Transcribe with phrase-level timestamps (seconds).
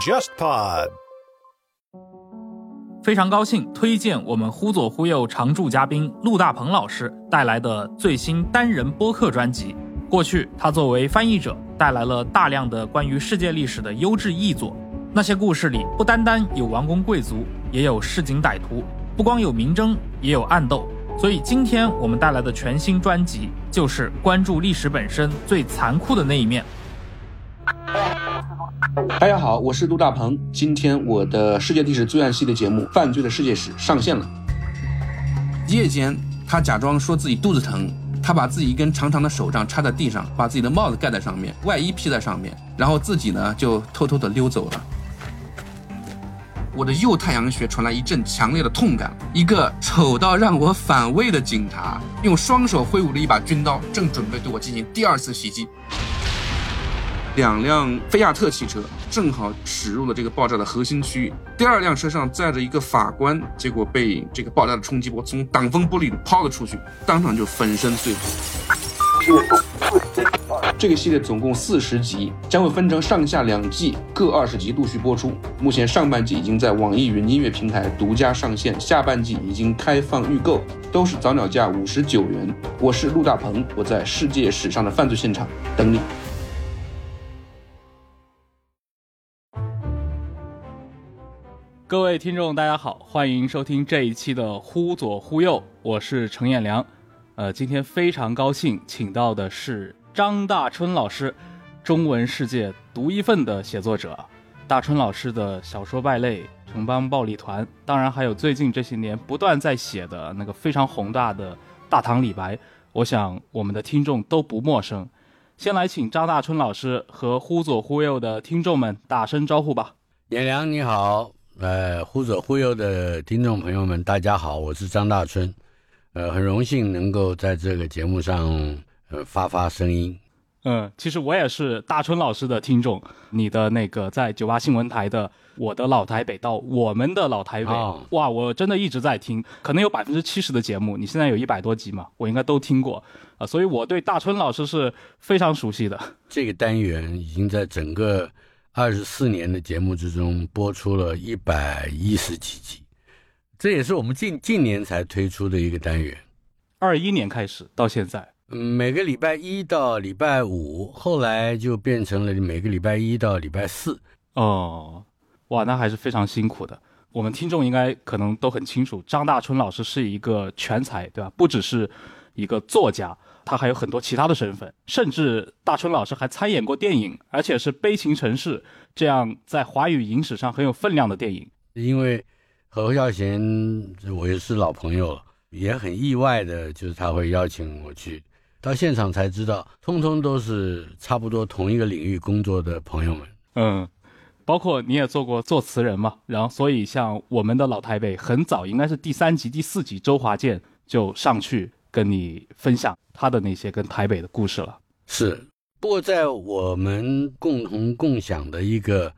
[0.00, 0.88] JustPod。
[3.02, 9.76] 非常高兴推荐我们忽左忽右常驻嘉宾陆大鹏老师带来的最新单人播客专辑。
[10.08, 14.74] 过去，他作为翻译者，带来了大量的关于世界历史的优质译作。
[15.12, 18.82] 那些故事里，不单单有王公贵族，也有市井歹徒；
[19.16, 20.88] 不光有明争，也有暗斗。
[21.18, 26.64] 所以，今天我们带来的全新专辑，就是关注历史本身最残酷的那一面。
[29.18, 30.38] 大家好，我是杜大鹏。
[30.52, 34.26] 今天我的世界历史罪案系列节目《犯罪的世界史》上线了。
[35.68, 36.16] 夜间，
[36.46, 44.80] 他假装说自己肚子疼，他把自己一根长长的手杖插在地上，把自己的帽子盖在上面，外衣披在上面，然后自己呢就偷偷的溜走了。
[46.80, 55.68] 我的右太阳穴传来一阵强烈的痛感，一个丑到让我反胃的警察用双手挥舞着一把军刀，正准备对我进行第二次袭击。
[57.36, 61.30] 两辆菲亚特汽车正好驶入了这个爆炸的核心区域。
[61.58, 68.20] 第二辆车上载着一个法官，结果被这个爆炸的冲击波从挡风玻璃里抛了出去，当场就粉身碎骨。
[70.78, 75.32] 这个系列总共四十集，将会分成上下两季，各二十集陆续播出。
[75.60, 82.54] 目前上半季已经在网易云音乐平台独家上线，下半季已经开放预购，都是早鸟价五十九元。
[82.80, 85.46] 我是陆大鹏，我在世界史上的犯罪现场
[85.76, 86.00] 等你。
[91.86, 96.86] 各位听众，大家好，欢迎收听这一期的《忽左忽右》，我是程彦良。
[97.34, 101.32] 呃，今天非常高兴，请到的是张大春老师，
[101.84, 104.18] 中文世界独一份的写作者。
[104.66, 111.54] 大春老师的小说《败类》《城邦暴力团》，当然还有最近这些年不断在写的那个非常宏大的
[111.88, 112.56] 《大唐李白》，
[112.92, 115.08] 我想我们的听众都不陌生。
[115.56, 119.94] 先来请张大春老师和《忽左忽右》的听众们打声招呼吧。
[120.30, 121.30] 颜良你好。
[121.60, 125.52] 呃，忽左忽右的听众朋友们，大家好，我是张大春，
[126.14, 128.48] 呃，很荣幸能够在这个节目上
[129.10, 130.18] 呃发发声音。
[130.64, 135.26] 嗯，其实我也是大春老师的听众，你的那个在九八新闻台的
[135.56, 137.70] 《我的老台北》到《我们的老台北》，
[138.10, 143.02] 哇，我真的一直在听，可能有百分之七十的节目，你现在有一百多集嘛，我应该都听过
[143.38, 145.98] 啊，所以我对大春老师是非常熟悉的。
[146.28, 148.30] 这个单元已经在整个。
[148.72, 152.84] 二十四年的节目之中，播出了一百一十几集，
[153.58, 156.16] 这也是我们近近年才推出的一个单元。
[156.78, 163.96] 二一年开始到现在，嗯，每个礼拜一到礼拜五，后来就变成了每个礼拜一到礼拜四。
[164.34, 165.04] 哦，
[165.48, 166.76] 哇，那还是非常辛苦的。
[167.12, 171.30] 我们听众应该可能都很清楚，张大春老师是一个全才，对吧？
[171.36, 171.88] 不只是
[172.34, 173.16] 一个作家。
[173.44, 178.58] 他还有很多其他的身份，甚至大春老师还参演过电影，而且是《悲情城市》
[178.96, 181.48] 这样在华语影史上很有分量的电影。
[181.74, 182.24] 因为
[182.68, 183.40] 和侯孝贤
[184.12, 188.22] 我也是老朋友了，也很意外的，就是他会邀请我去
[188.60, 193.28] 到现场才知道，通通都是差不多同一个领域工作的朋友们。
[193.54, 193.88] 嗯，
[194.44, 201.70] 包括你也做过作词人嘛，然后所以像我们的老台北，很早应该是第三集、第四集，周华健就上去。
[201.92, 204.78] 跟你分享他的那些跟台北的故事了。
[205.08, 205.44] 是，
[205.80, 209.12] 不过在我们共同共享的一个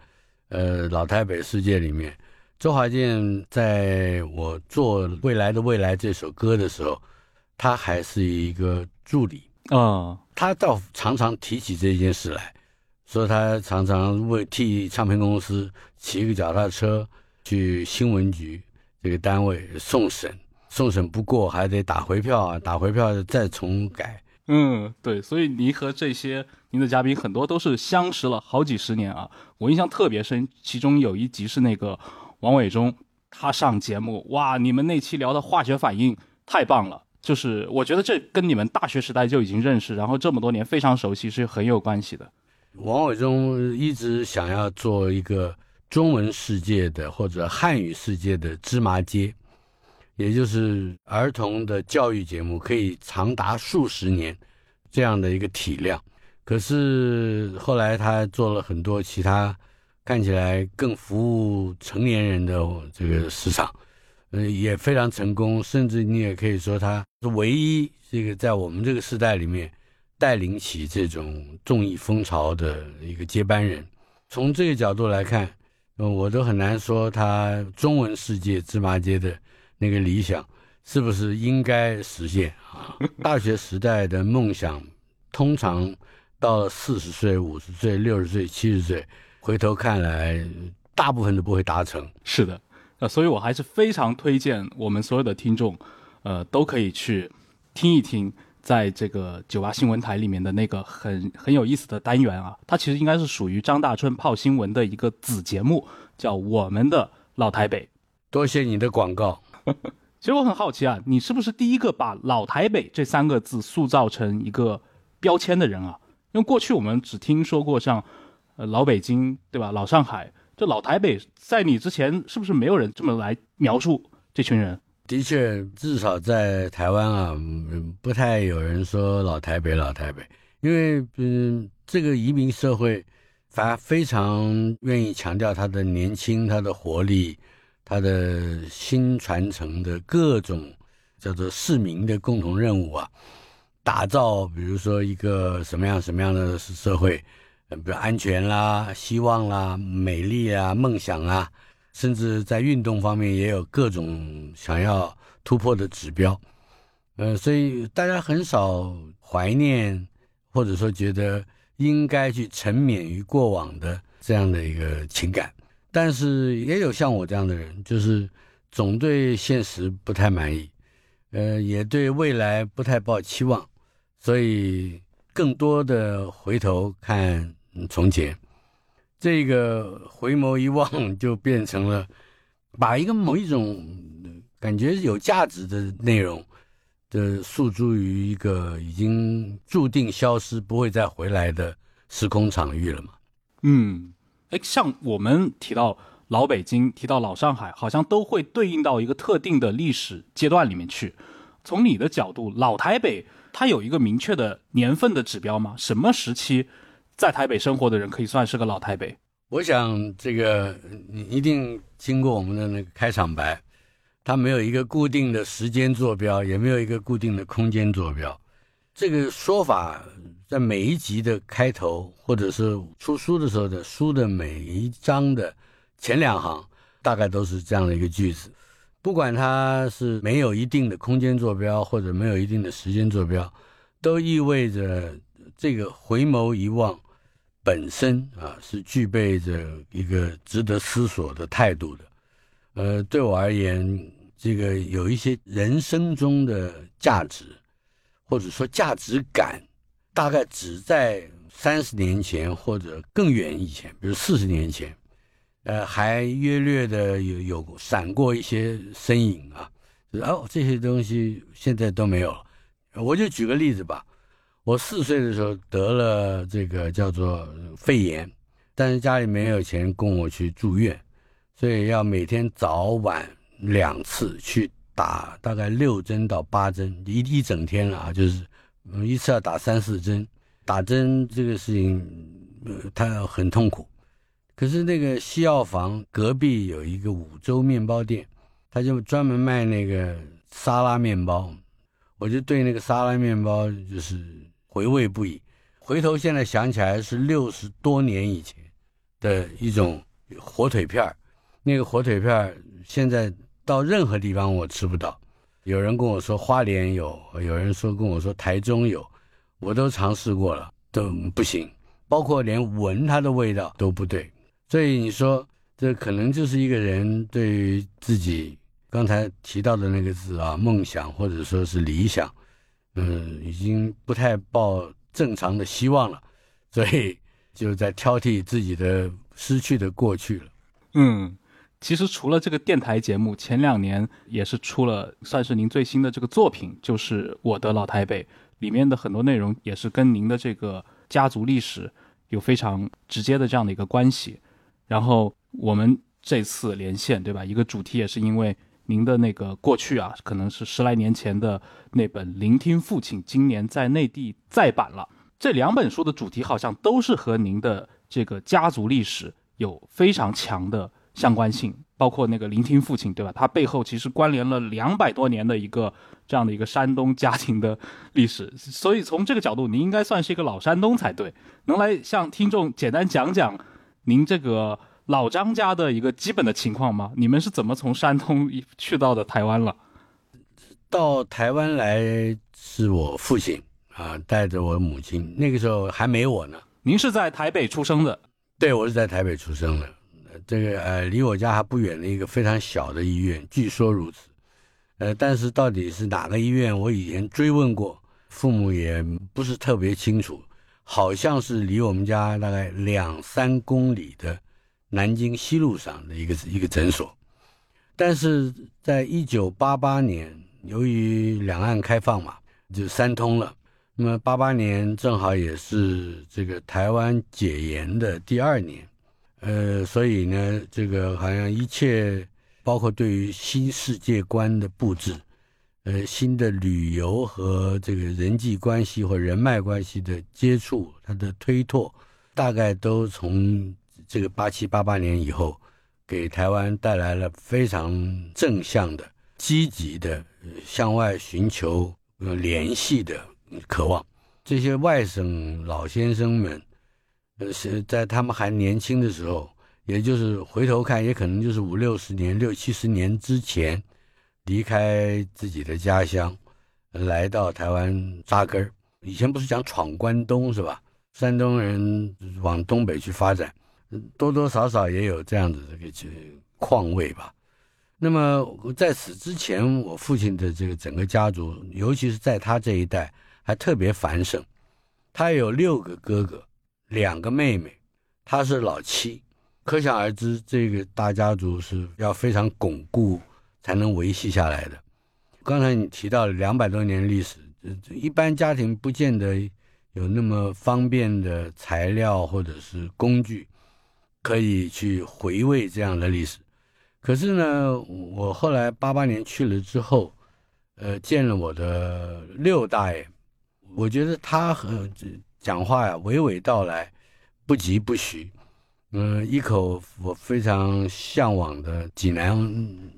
[0.48, 2.16] 呃老台北世界里面，
[2.58, 6.98] 周华健在我做《未来的未来》这首歌的时候，
[7.58, 10.18] 他还是一个助理啊。
[10.34, 12.54] 他倒常常提起这件事来，
[13.04, 17.06] 说他常常为替唱片公司骑个脚踏车
[17.44, 18.62] 去新闻局
[19.02, 20.34] 这个单位送审。
[20.70, 24.22] 送审不过还得打回票啊，打回票再重改。
[24.46, 29.30] 嗯，对，所以您和这些您的嘉宾很多都是相识了好几十年啊。
[29.58, 32.00] 我印象特别深，其中有一集是那个
[32.40, 32.94] 王伟忠
[33.28, 37.02] 他上节目，哇，你们那期聊的化学反应太棒了。
[37.22, 42.30] 就是我觉得这跟你们大学时代就已经认识，然后这么多年非常熟悉是很有关系的。
[42.74, 45.56] 王伟忠一直想要做一个
[45.88, 49.32] 中文世界的或者汉语世界的芝麻街。
[50.16, 54.36] 也就是儿童的教育节目可以长达数十年，
[54.90, 56.00] 这样的一个体量。
[56.44, 59.56] 可是后来他做了很多其他
[60.04, 62.54] 看起来更服务成年人的
[62.92, 63.74] 这个市场，
[64.32, 65.62] 嗯，也非常成功。
[65.62, 69.70] 甚至你也可以说他是唯一这个在我们这个时代里面
[70.18, 73.86] 带领起这种综艺风潮的一个接班人。
[74.28, 75.48] 从这个角度来看，
[75.96, 79.38] 我都很难说他中文世界芝麻街的。
[79.78, 80.48] 那个理想
[80.84, 82.96] 是不是应该实现啊？
[83.20, 84.80] 大学时代的梦想
[85.32, 85.92] 通常
[86.38, 89.04] 到四十岁、五十岁、六十岁、七十岁，
[89.40, 90.40] 回头看来，
[90.94, 92.08] 大部分都不会达成。
[92.22, 92.60] 是的，
[93.02, 95.76] 呃，所以我还是非常推荐我们所有的听众，
[96.22, 97.28] 呃，都可以去
[97.74, 105.84] 听一听，在这个九八新闻台里面的那个很很有意思的单元啊，它其实应该是属于张大春泡新闻的一个子节目，
[106.16, 107.80] 叫《我们的老台北》。
[108.30, 109.42] 多谢你的广告。
[110.20, 114.80] 其实我很好奇啊，你是不是第一个把“老台北”这三个字塑造成一个
[115.18, 115.98] 标签的人啊？
[116.30, 118.04] 因为过去我们只听说过像，
[118.54, 119.72] 呃，老北京，对吧？
[119.72, 124.00] 老上海，这老台北，在你之前是不是没有人这么来描述
[124.32, 124.80] 这群人？
[125.08, 127.36] 的确，至少在台湾啊，
[128.00, 130.24] 不太有人说老台北，老台北，
[130.60, 133.04] 因为嗯，这个移民社会，
[133.48, 137.36] 反而非常愿意强调他的年轻，他的活力。
[137.84, 140.72] 他的新传承的各种
[141.18, 143.10] 叫做市民的共同任务啊，
[143.82, 147.20] 打造比如说一个什么样什么样的社会，
[147.76, 151.50] 比如安全啦、希望啦、美丽啊、梦想啊，
[151.92, 156.38] 甚至在运动方面也有各种想要突破的指标。
[157.16, 160.08] 呃，所以大家很少怀念
[160.50, 161.44] 或者说觉得
[161.76, 165.52] 应该去沉湎于过往的这样的一个情感。
[165.90, 168.28] 但是也有像我这样的人，就是
[168.70, 170.70] 总对现实不太满意，
[171.32, 173.68] 呃，也对未来不太抱期望，
[174.18, 175.02] 所以
[175.34, 177.54] 更多的回头看
[177.88, 178.36] 从前，
[179.18, 180.88] 这个回眸一望
[181.18, 182.06] 就变成了
[182.78, 183.86] 把一个某一种
[184.58, 186.44] 感觉有价值的内容
[187.10, 191.76] 的诉诸于一个已经注定消失不会再回来的
[192.08, 193.12] 时空场域了嘛？
[193.62, 194.12] 嗯。
[194.50, 195.96] 哎，像我们提到
[196.28, 201.14] 老北京，提到老上海，好像都会对应到一个特定的历史阶段里面去。
[201.64, 205.74] 从你的角度，老台北它有一个明确的年份的指标吗？
[205.78, 206.68] 什么时期
[207.16, 209.16] 在台北生活的人可以算是个老台北？
[209.48, 210.76] 我想这个
[211.08, 213.60] 你一定经过我们的那个开场白，
[214.24, 218.40] 它没有一个固定的时间坐标，也没有一个固定的空间坐标。
[218.94, 220.02] 这个说法。
[220.48, 225.50] 在每一集的开头，或者是出书的时候的书的每一章的
[225.96, 226.62] 前两行，
[227.00, 228.52] 大概都是这样的一个句子。
[229.00, 233.50] 不管它是没有一定的空间坐标，或者没有一定的时间坐标，
[234.02, 235.18] 都意味着
[235.56, 237.00] 这个回眸一望
[237.62, 242.04] 本身啊是具备着一个值得思索的态度的。
[242.74, 247.44] 呃，对我而言，这个有一些人生中的价值，
[248.24, 249.62] 或者说价值感。
[250.14, 254.94] 大概只在三十年前或者更远以前，比如四十年前，
[255.62, 259.70] 呃，还约略的有有闪过一些身影啊。
[260.20, 262.44] 哦，这些东西现在都没有了。
[262.96, 264.04] 我就举个例子吧，
[264.64, 268.30] 我四岁的时候得了这个叫做肺炎，
[268.74, 270.98] 但是家里没有钱供我去住院，
[271.54, 273.28] 所以要每天早晚
[273.58, 278.46] 两次去打，大概六针到八针，一一整天啊，就是。
[279.04, 280.26] 一次要打三四针，
[280.64, 282.04] 打针这个事情，
[282.66, 283.86] 呃，他很痛苦。
[284.56, 288.26] 可是那个西药房隔壁有一个五洲面包店，
[288.72, 290.18] 他就专门卖那个
[290.50, 291.54] 沙拉面包，
[292.18, 294.18] 我就对那个沙拉面包就是
[294.72, 295.38] 回味不已。
[295.78, 298.56] 回头现在想起来是六十多年以前
[299.20, 300.02] 的一种
[300.38, 301.14] 火腿片
[301.62, 303.30] 那个火腿片现在
[303.66, 305.20] 到任何地方我吃不到。
[305.64, 309.06] 有人跟我说花莲有，有人说跟我说台中有，
[309.60, 311.70] 我都尝试过了，都不行，
[312.08, 314.32] 包括连闻它的味道都不对。
[314.68, 322.32] 所以你说这可能就是一个人对于自己刚才提到的那个字啊，梦想或者说是理想，
[322.94, 326.20] 嗯，已经不太抱正常的希望了，
[326.70, 327.18] 所以
[327.54, 330.46] 就在挑剔自己的失去的过去了。
[330.94, 331.36] 嗯。
[331.80, 338.22] 其实除了这个电台节目，前两年也是出了算是您最新的这个作品，就是《我的老台北》
[338.60, 341.92] 里面的很多内容也是跟您的这个家族历史
[342.28, 344.38] 有非常直接的这样的一个关系。
[344.86, 347.44] 然后我们这次连线，对吧？
[347.44, 351.60] 一个主题也是因为您的那个过去啊，可能是十来年前的
[351.92, 355.08] 那本《聆听父亲》，今年在内地再版了。
[355.38, 360.90] 这两本书的主题好像都是和您的这个家族历史有非常强的。
[361.14, 363.30] 相关性包括那个聆听父亲，对吧？
[363.32, 365.92] 他背后其实关联了两百多年的一个
[366.26, 367.78] 这样的一个山东家庭的
[368.14, 371.34] 历史，所以从这个角度，您应该算是一个老山东才对。
[371.66, 373.62] 能来向听众简单讲讲
[374.04, 374.78] 您这个
[375.12, 377.12] 老张家的一个基本的情况吗？
[377.14, 379.76] 你们是怎么从山东去到的台湾了？
[380.88, 382.00] 到台湾来
[382.56, 383.62] 是我父亲
[383.94, 386.58] 啊，带着我母亲，那个时候还没我呢。
[386.80, 388.18] 您是在台北出生的？
[388.58, 389.88] 对，我是在台北出生的。
[390.46, 394.30] 这个呃，离我家还不远的一个非常小的医院，据说如此。
[394.96, 398.00] 呃，但是到底是哪个医院，我以前追问过，
[398.30, 399.04] 父母也
[399.34, 400.42] 不是特别清楚。
[400.84, 404.38] 好像是离我们家大概两三公里的
[404.94, 407.10] 南京西路上的一个一个诊所。
[407.96, 410.30] 但是在一九八八年，
[410.64, 412.34] 由于两岸开放嘛，
[412.74, 413.54] 就三通了。
[413.94, 418.86] 那么八八年正好也是这个台湾解严的第二年。
[419.40, 422.26] 呃，所以呢，这个好像一切，
[422.62, 425.14] 包括对于新世界观的布置，
[425.84, 431.92] 呃，新的旅游和这个人际关系或人脉关系的接触，它的推拓，
[432.34, 433.74] 大概都从
[434.12, 435.58] 这个八七八八年以后，
[436.06, 437.90] 给台湾带来了非常
[438.34, 440.22] 正向的、积极的
[440.66, 443.18] 向外寻求联系的
[443.66, 444.04] 渴望。
[444.44, 446.60] 这些外省老先生们。
[447.52, 449.50] 是在他们还年轻的时候，
[449.86, 453.82] 也就是回头看，也可能就是五六十年、六七十年之前，
[454.44, 456.36] 离开自己的家乡，
[456.92, 460.80] 来到台湾扎根以前不是讲闯关东是吧？
[461.14, 463.52] 山东人往东北去发展，
[464.16, 465.60] 多多少少也有这样子
[465.92, 466.12] 这个
[466.58, 467.32] 况味吧。
[467.98, 474.44] 那么在此之前，我父亲的这个整个家族，尤其是在他这一代，还特别繁盛。
[475.12, 476.42] 他有六个哥哥。
[476.88, 477.74] 两个妹妹，
[478.22, 479.22] 他是老七，
[479.64, 483.18] 可想而知，这个大家族是要非常巩固
[483.62, 484.78] 才能维系下来的。
[485.42, 489.50] 刚才你提到两百多年历史，这这一般家庭不见得
[489.94, 493.48] 有那么方便的材料或者是工具，
[494.22, 496.38] 可以去回味这样的历史。
[497.00, 500.14] 可是呢，我后来八八年去了之后，
[500.76, 503.06] 呃，见了我的六大爷，
[503.74, 504.88] 我觉得他和。
[505.44, 506.88] 讲话呀，娓娓道来，
[507.46, 508.30] 不疾不徐，
[508.92, 512.38] 嗯，一口我非常向往的济南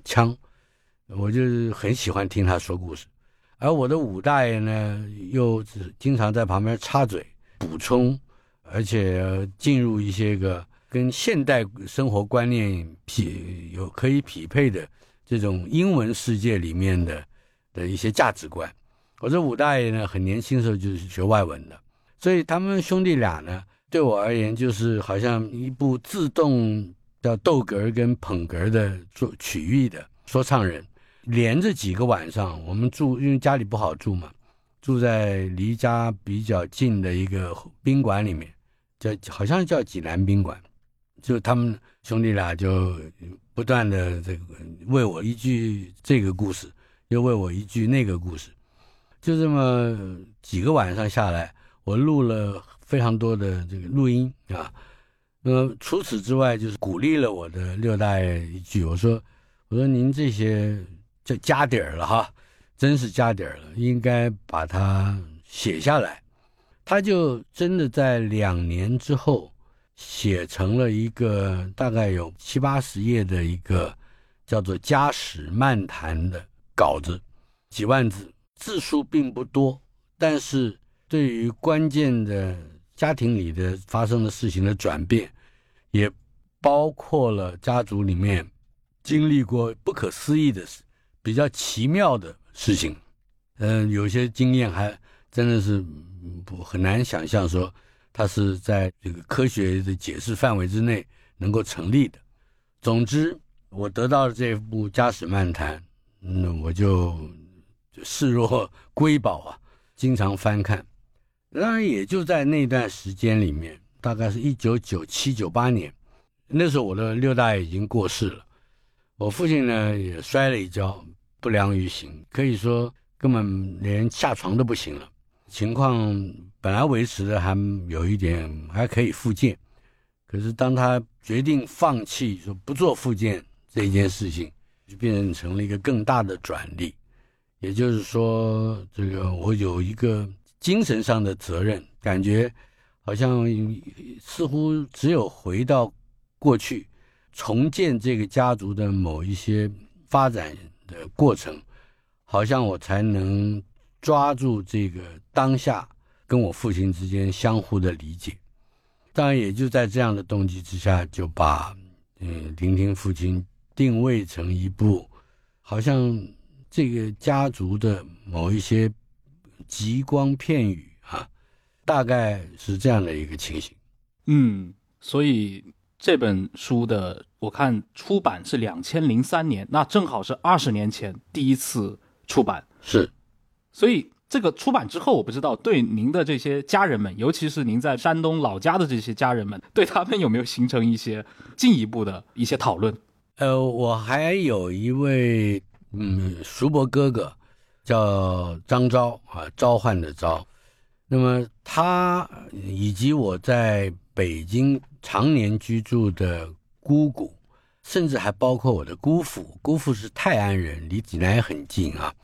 [0.04, 0.37] 腔，
[1.07, 3.07] 我就是很喜欢听他说故事。
[3.57, 5.64] 而我的五大爷呢，又
[5.99, 7.26] 经常在旁边插嘴
[7.57, 8.21] 补充，
[8.64, 10.62] 而且进入一些个
[10.95, 14.87] 跟现代生活观念匹有可以匹配的
[15.27, 17.21] 这种英文世界里面的
[17.73, 18.73] 的一些价值观。
[19.19, 21.77] 我这五大爷呢，很年轻的时候就是学外文的。
[22.21, 23.61] 所以他们兄弟俩呢，
[23.91, 30.87] 对我而言就是好像一部自动叫逗哏跟捧哏的做曲艺的说唱人，
[31.23, 34.31] 连着几个晚上，我们住，因为家里不好住嘛，
[34.81, 38.49] 住在离家比较近的一个宾馆里面，
[39.01, 40.57] 叫好像叫济南宾馆，
[41.25, 42.95] 就他们兄弟俩就
[43.54, 44.45] 不断的这个
[44.88, 46.71] 为我一句这个故事，
[47.09, 48.50] 又为我一句那个故事，
[49.23, 49.97] 就这么
[50.43, 51.50] 几个晚上下来。
[51.85, 54.71] 我录了非常多的这个录音啊，
[55.40, 59.23] 那么除此之外，就是鼓励了我的六大爷一句，我说
[59.69, 60.78] ：“我说您这些
[61.25, 62.31] 就加底儿了哈，
[62.76, 66.23] 真是加底儿了，应该把它写下来。”
[66.85, 69.50] 他就真的在两年之后
[69.97, 73.97] 写成了一个大概有七八十页的一个
[74.47, 77.21] 叫做《家史漫谈》的稿子，
[77.71, 79.81] 几万字，字数并不多，
[80.19, 80.79] 但是。
[81.07, 82.57] 对于关键的
[82.97, 85.31] 家庭里的发生的事情的转变，
[85.93, 86.11] 也
[86.61, 88.45] 包括了家族里面
[89.05, 90.83] 经历过不可思议的事、
[91.23, 92.97] 比较奇妙的事情。
[93.59, 94.99] 嗯，有些经验还
[95.31, 95.85] 真的是
[96.45, 97.73] 不很难想象，说
[98.16, 101.04] 它是在这个科学的解释范围之内
[101.37, 102.18] 能够成立的。
[102.80, 103.37] 总之，
[103.71, 105.76] 我得到了这部《家史漫谈》，
[106.21, 107.18] 那我就
[108.04, 109.59] 视若瑰宝啊，
[109.97, 110.87] 经常翻看。
[111.50, 115.92] 当然，也就在那段时间里面，大概是一九九七九八年，
[116.47, 118.47] 那时候我的六大爷已经过世了，
[119.16, 121.04] 我父亲呢也摔了一跤，
[121.40, 125.09] 不良于行，可以说根本连下床都不行了。
[125.49, 126.05] 情况
[126.61, 127.57] 本来维持的还
[127.89, 129.57] 有一点还可以复健，
[130.27, 134.51] 可是当他决定放弃说不做复健这件事情，
[134.87, 136.95] 就变成了一个更大的转力。
[137.61, 140.29] 也就是说，这个我有一个。
[140.61, 142.51] 精神上的责任，感觉
[143.03, 143.45] 好像
[144.19, 145.93] 似乎只有回到
[146.39, 146.87] 过去，
[147.35, 149.71] 重建这个家族的某一些
[150.09, 151.61] 发展的过程，
[152.25, 153.63] 好像我才能
[154.04, 155.00] 抓住这个
[155.32, 155.88] 当下
[156.26, 158.37] 跟我父亲之间相互的理解。
[159.14, 161.75] 当然，也就在这样的动机之下，就把
[162.20, 163.44] 嗯聆听父亲
[163.75, 165.08] 定位成一部
[165.62, 166.23] 好像
[166.70, 168.92] 这个家族的某一些。
[169.66, 171.26] 极光片语啊，
[171.87, 173.75] 大概是这样的一个情形。
[174.26, 175.64] 嗯，所以
[175.99, 182.62] 这本书的我看出版是两千零三年，那正好是二十年前第一次出版。
[182.82, 183.11] 是，
[183.75, 191.26] 所以这个出版之后，我不知道对您的这些家人们，尤其是您在山东老家的这些家人们，对他们有没有形成一些
[191.57, 192.97] 进一步的一些讨论？
[193.38, 197.33] 呃，我还有一位嗯叔伯哥哥，
[197.83, 200.47] 叫张昭啊，召唤的昭。
[201.09, 206.49] 那么他以及我在北京常年居住的
[206.81, 207.33] 姑姑，
[207.83, 212.14] 甚至还包括我的姑父，姑父是泰安人，离济南也很近啊。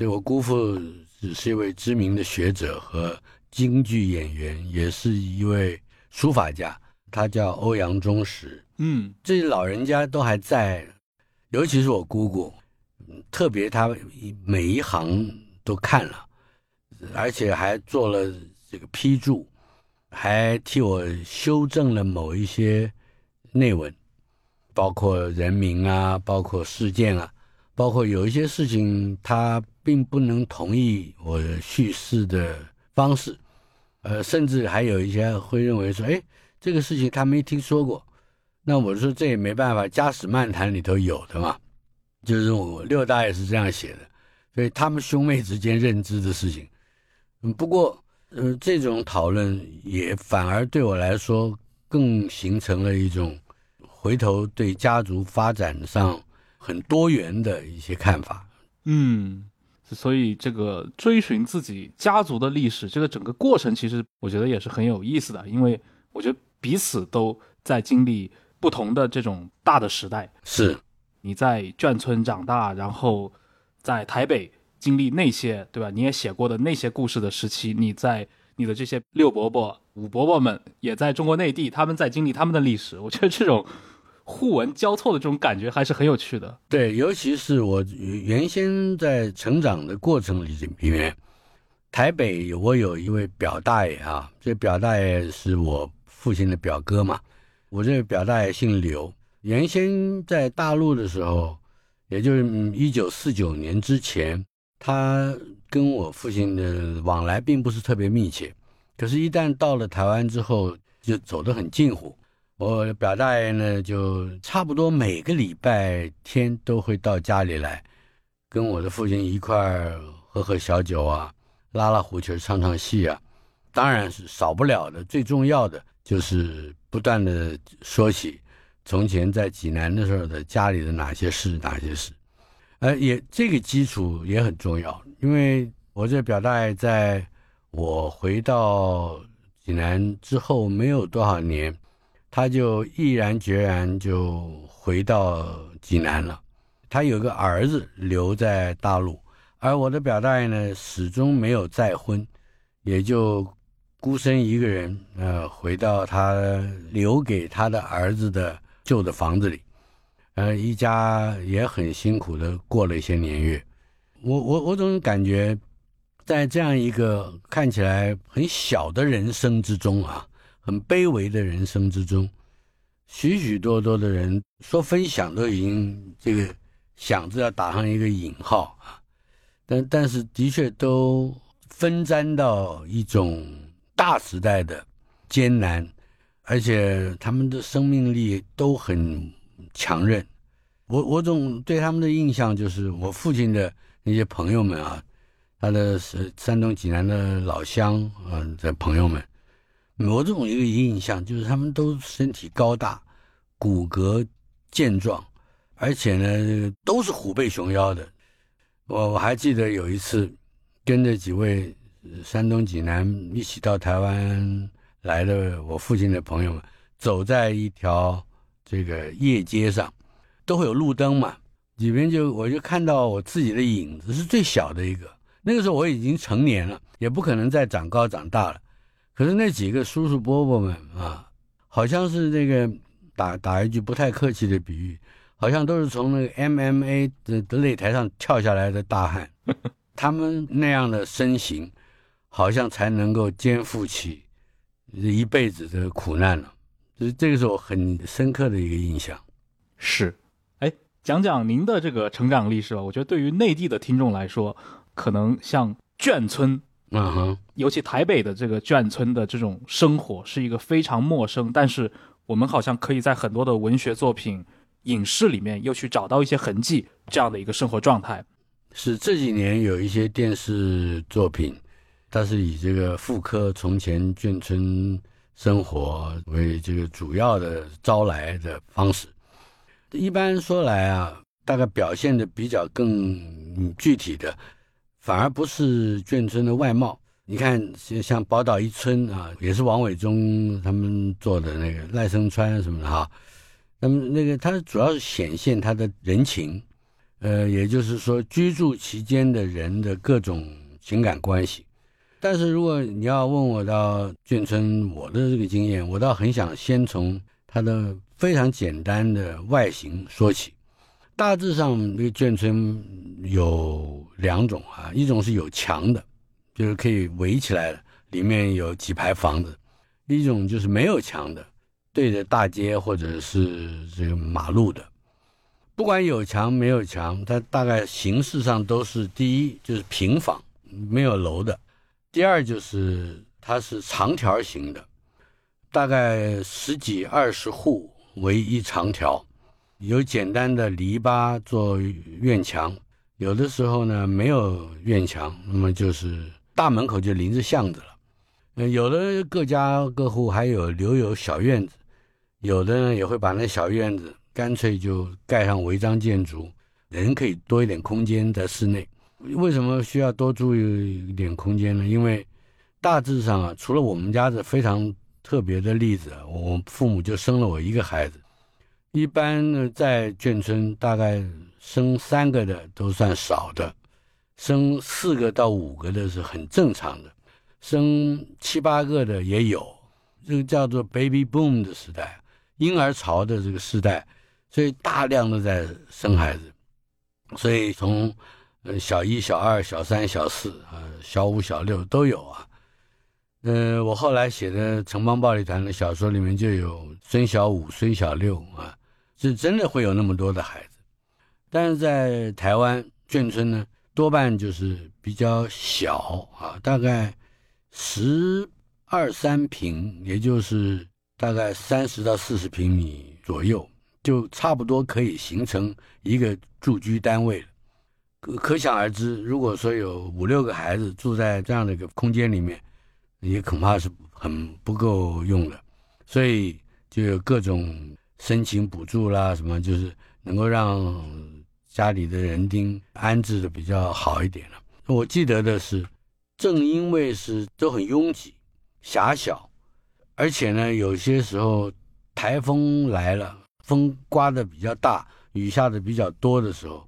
[0.00, 0.80] 这我姑父
[1.20, 3.14] 只是一位知名的学者和
[3.50, 5.78] 京剧演员，也是一位
[6.08, 6.74] 书法家，
[7.10, 8.64] 他叫欧阳中石。
[8.78, 10.88] 嗯，这些老人家都还在，
[11.50, 12.50] 尤其是我姑姑，
[13.30, 13.94] 特别他
[14.42, 15.30] 每一行
[15.64, 16.24] 都看了，
[17.12, 18.34] 而且还做了
[18.70, 19.46] 这个批注，
[20.08, 22.90] 还替我修正了某一些
[23.52, 23.94] 内文，
[24.72, 27.30] 包括人名啊，包括事件啊，
[27.74, 32.58] 包括有一些事情他并不能同意我叙事的
[32.94, 33.38] 方式，
[34.02, 36.20] 呃，甚至还有一些会认为说，哎，
[36.60, 38.04] 这个事情他没听说过。
[38.62, 41.56] 那我说这也没办法，《家史漫谈》里头有的嘛，
[42.24, 43.98] 就是我六大爷是这样写的，
[44.54, 46.68] 所以他们兄妹之间认知的事情。
[47.42, 51.58] 嗯，不过，呃，这种讨论也反而对我来说
[51.88, 53.36] 更形成了一种
[53.80, 56.22] 回头对家族发展上
[56.58, 58.46] 很多元的一些看法。
[58.84, 59.49] 嗯，
[59.94, 65.80] 所以这个追寻自己家族的历史，这个整个过程，其实我觉得也是很有意思的，因为
[66.12, 68.30] 我觉得彼此都在经历。
[68.62, 70.76] 不同的这种大的时代，是
[71.22, 73.32] 你在眷村长大，然后
[73.80, 75.88] 在台北经历那些，对吧？
[75.88, 83.00] 你也写过的那些故事的时期，你在你的这些六伯伯、五伯伯们也在中国内地，他们在经历他们的历史。
[83.00, 83.64] 我觉得这种
[84.30, 86.56] 互文交错的这种感觉还是很有趣的。
[86.68, 91.14] 对，尤其是我原先在成长的过程里里面，
[91.90, 97.18] 台北我有一位表大爷啊，这表大爷是我父亲的表哥嘛。
[97.68, 101.56] 我这个表大爷姓刘，原先在大陆的时候，
[102.08, 104.44] 也就是一九四九年之前，
[104.78, 105.34] 他
[105.68, 108.54] 跟我父亲的往来并不是特别密切。
[108.96, 112.14] 可是，一旦到了台湾之后，就走得很近乎。
[112.60, 117.82] 我表大爷呢，就差不多每个礼拜天都会到家里来，
[118.50, 121.32] 跟我的父亲一块儿喝喝小酒啊，
[121.72, 123.18] 拉拉胡琴，唱唱戏啊。
[123.72, 126.74] 当然是少不了的，最重要的就是。
[126.90, 128.40] 不断的说起
[128.84, 132.10] 从前在济南的时候的家里的哪些事哪些事，
[132.80, 137.24] 呃，也这个基础也很重要，因为我这表大爷在
[137.70, 139.20] 我回到
[139.64, 141.72] 济南之后没有多少年，
[142.30, 146.40] 他就毅然决然就回到济南了。
[146.88, 149.18] 他有个儿子留在大陆，
[149.58, 152.26] 而我的表大爷呢始终没有再婚，
[152.82, 153.46] 也就。
[154.02, 156.32] 孤身一个人，呃，回到他
[156.90, 159.60] 留给他的儿子的旧的房子里，
[160.36, 163.62] 呃，一家也很辛苦的过了一些年月。
[164.22, 165.54] 我我我总感觉，
[166.24, 170.26] 在这样一个看起来很小的人生之中啊，
[170.60, 172.28] 很卑微的人生之中，
[173.06, 176.54] 许许多多的人说分享都已经这个
[176.96, 179.02] 想着要打上一个引号啊，
[179.66, 181.34] 但但是的确都
[181.68, 183.46] 分沾到一种。
[183.96, 184.82] 大时代的
[185.28, 185.86] 艰难，
[186.44, 189.30] 而且他们的生命力都很
[189.74, 190.26] 强韧。
[190.86, 193.70] 我我总对他们的印象就是，我父亲的
[194.02, 195.04] 那些朋友们啊，
[195.60, 199.22] 他的是山东济南的老乡啊的朋友们，
[200.08, 203.02] 我这种一个印象就是他们都身体高大，
[203.58, 204.26] 骨骼
[204.70, 205.24] 健壮，
[205.74, 208.08] 而且呢都是虎背熊腰的。
[208.86, 210.32] 我我还记得有一次
[210.84, 211.74] 跟着几位。
[212.24, 214.70] 山东济南一起到台湾
[215.02, 216.62] 来的我父亲的朋友们，
[216.96, 218.26] 走在一条
[218.64, 219.92] 这个夜街上，
[220.46, 221.36] 都会有路灯嘛，
[221.76, 225.06] 里面就我就看到我自己的影子，是最小的一个。
[225.42, 228.58] 那个时候我已经成年了，也不可能再长高长大了。
[229.20, 231.28] 可是那几个叔叔伯伯们啊，
[231.68, 232.66] 好像是那个
[233.14, 234.98] 打打一句不太客气的比喻，
[235.36, 239.30] 好像都是从那个 MMA 的的擂台上跳下来的大汉，
[239.94, 241.70] 他们那样的身形。
[242.32, 244.22] 好像才能够肩负起
[244.92, 246.54] 一辈子的苦难了，
[246.96, 249.20] 就是这个是我很深刻的一个印象。
[249.76, 250.16] 是，
[250.60, 252.80] 哎，讲讲您的这个成长历史吧。
[252.80, 254.56] 我觉得对于内地的听众来说，
[254.94, 261.90] 可能像眷村嗯哼，尤其台北的这个眷村的这种生活是一个非常陌生，但是
[262.26, 264.44] 我们好像可以在很多的文学作品、
[264.82, 268.24] 影视里面又去找到一些痕迹，这样的一个生活状态。
[268.72, 271.56] 是这几年有一些电视作品，
[272.10, 275.00] 它是以这个复刻从前眷村
[275.36, 279.06] 生活为这个主要的招来的方式。
[279.92, 284.36] 一般说来啊，大概表现的比较更具体的，
[285.00, 286.98] 反而不是眷村的外貌。
[287.24, 293.08] 你看，像像宝岛一村啊，也是王伟忠他们做的那个赖声川什么的哈。
[293.78, 296.60] 那么那个它主要是显现他的人情，
[297.20, 300.44] 呃，也就是说居住期间的人的各种
[300.80, 301.64] 情感关系。
[302.18, 310.52] 但是如果你要问我到眷村，我的这个经验，我倒很想先从它的非常简单的外形说起。
[311.16, 312.82] 大致上，那个眷村
[313.24, 316.02] 有两种啊，一种是有墙的，
[316.54, 319.52] 就是可以围起来的，里面有几排房子；
[320.06, 321.46] 一种就是没有墙的，
[321.92, 324.82] 对着大街或者是这个马路的。
[325.76, 331.54] 不管有墙没有墙，它大概形式上都是：第一就是平房，没有楼的；
[332.10, 334.82] 第二就是它是长条形的，
[335.70, 339.22] 大概十几二十户为一长条。
[339.80, 342.76] 有简单的篱笆做院墙，
[343.16, 346.22] 有的时候呢没有院墙，那么就是
[346.54, 347.86] 大门口就临着巷子了。
[348.56, 351.76] 嗯，有的各家各户还有留有小院子，
[352.42, 356.46] 有的呢也会把那小院子干脆就盖上违章建筑，
[356.90, 358.86] 人可以多一点空间在室内。
[359.36, 361.86] 为什么需要多注意一点空间呢？
[361.86, 362.26] 因为
[362.82, 368.20] 大致上啊，除了我们家的非常特别的例子，我父母就生了我一个孩子。
[368.92, 371.24] 一般呢，在眷村大概
[371.60, 373.72] 生三个的都算少的，
[374.36, 377.12] 生四个到五个的是很正常的，
[377.60, 379.64] 生七八个的也有，
[380.26, 382.20] 这个叫做 baby boom 的时代，
[382.56, 384.04] 婴儿潮的这个时代，
[384.48, 386.52] 所以大量的在生孩子，
[387.36, 388.12] 所以从
[388.64, 392.44] 呃小一、小二、小三、小四啊，小五、小六都有啊。
[393.42, 398.76] 嗯，我后来写的《城邦暴力团》的小说里面就有孙小五、孙小六啊。
[399.28, 400.78] 是真的会有那么多的孩子，
[401.50, 407.14] 但是在台湾眷村呢，多半就是比较小啊，大概
[407.70, 408.48] 十
[408.86, 413.68] 二三平，也就是大概三十到四十平米左右，
[414.02, 417.46] 就差不多可以形成一个住居单位了。
[418.22, 422.58] 可可想而知，如果说有五六个孩子住在这样的一个空间里面，
[423.20, 425.60] 也恐怕是很不够用的，
[426.06, 427.94] 所以就有各种。
[428.20, 429.90] 申请补助啦，什么就是
[430.22, 431.02] 能够让
[431.66, 434.58] 家里的人丁安置的比较好一点了。
[434.86, 435.84] 我记得的是，
[436.36, 438.34] 正因为是都很拥挤、
[438.82, 439.48] 狭小，
[440.16, 441.72] 而且呢，有些时候
[442.14, 446.86] 台风来了，风刮的比较大，雨下的比较多的时候，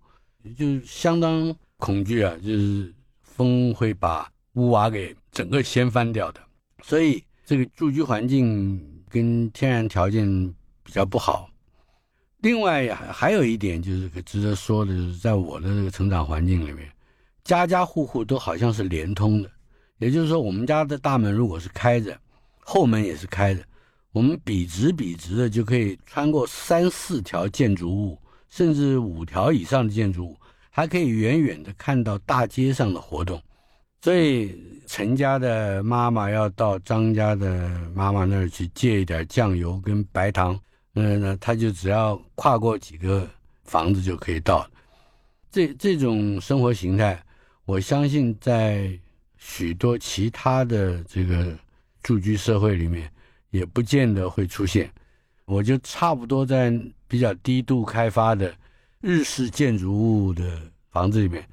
[0.54, 6.40] 就相当恐惧啊，就是风会把屋瓦给整个掀翻掉的。
[6.82, 10.54] 所以这个住居环境跟天然条件。
[10.92, 11.48] 比较不好。
[12.40, 16.86] 另外还还有一点就是值得说的，就是在我的这个成长环境里面，
[17.44, 19.50] 家家户户都好像是连通的。
[19.96, 22.14] 也就是说，我们家的大门如果是开着，
[22.60, 23.62] 后门也是开着，
[24.12, 28.18] 我们笔直笔直的就可以穿过三四条建筑物，
[28.50, 30.36] 甚至五条以上的建筑物，
[30.68, 33.40] 还可以远远的看到大街上的活动。
[34.02, 40.60] 所以陈家的妈妈要到张家的妈妈那儿去借一点酱油跟白糖。
[40.94, 43.26] 嗯，那他就只要跨过几个
[43.64, 44.68] 房子就可以到。
[45.50, 47.18] 这这种生活形态，
[47.64, 48.92] 我相信在
[49.38, 51.56] 许多其他的这个
[52.02, 53.10] 住居社会里面，
[53.50, 54.92] 也不见得会出现。
[55.46, 56.70] 我就差不多在
[57.08, 58.54] 比较低度开发的
[59.00, 61.46] 日式建筑物的房子里面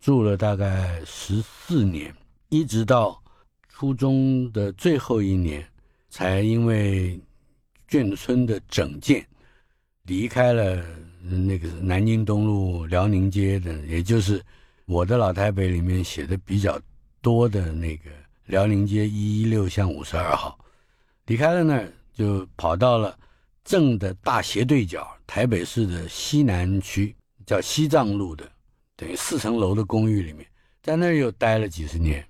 [0.00, 2.14] 住了大概十四年，
[2.50, 3.18] 一直到
[3.70, 5.66] 初中的最后一年，
[6.10, 7.18] 才因为。
[7.92, 9.22] 眷村的整建，
[10.04, 10.82] 离开了
[11.20, 14.42] 那个南京东路辽宁街的，也就是
[14.86, 16.80] 我的老台北里面写的比较
[17.20, 18.08] 多的那个
[18.46, 20.58] 辽宁街一一六巷五十二号，
[21.26, 23.14] 离开了那儿就跑到了
[23.62, 28.50] 正的大斜对角台北市的西南区，叫西藏路的，
[28.96, 30.46] 等于四层楼的公寓里面，
[30.82, 32.26] 在那儿又待了几十年。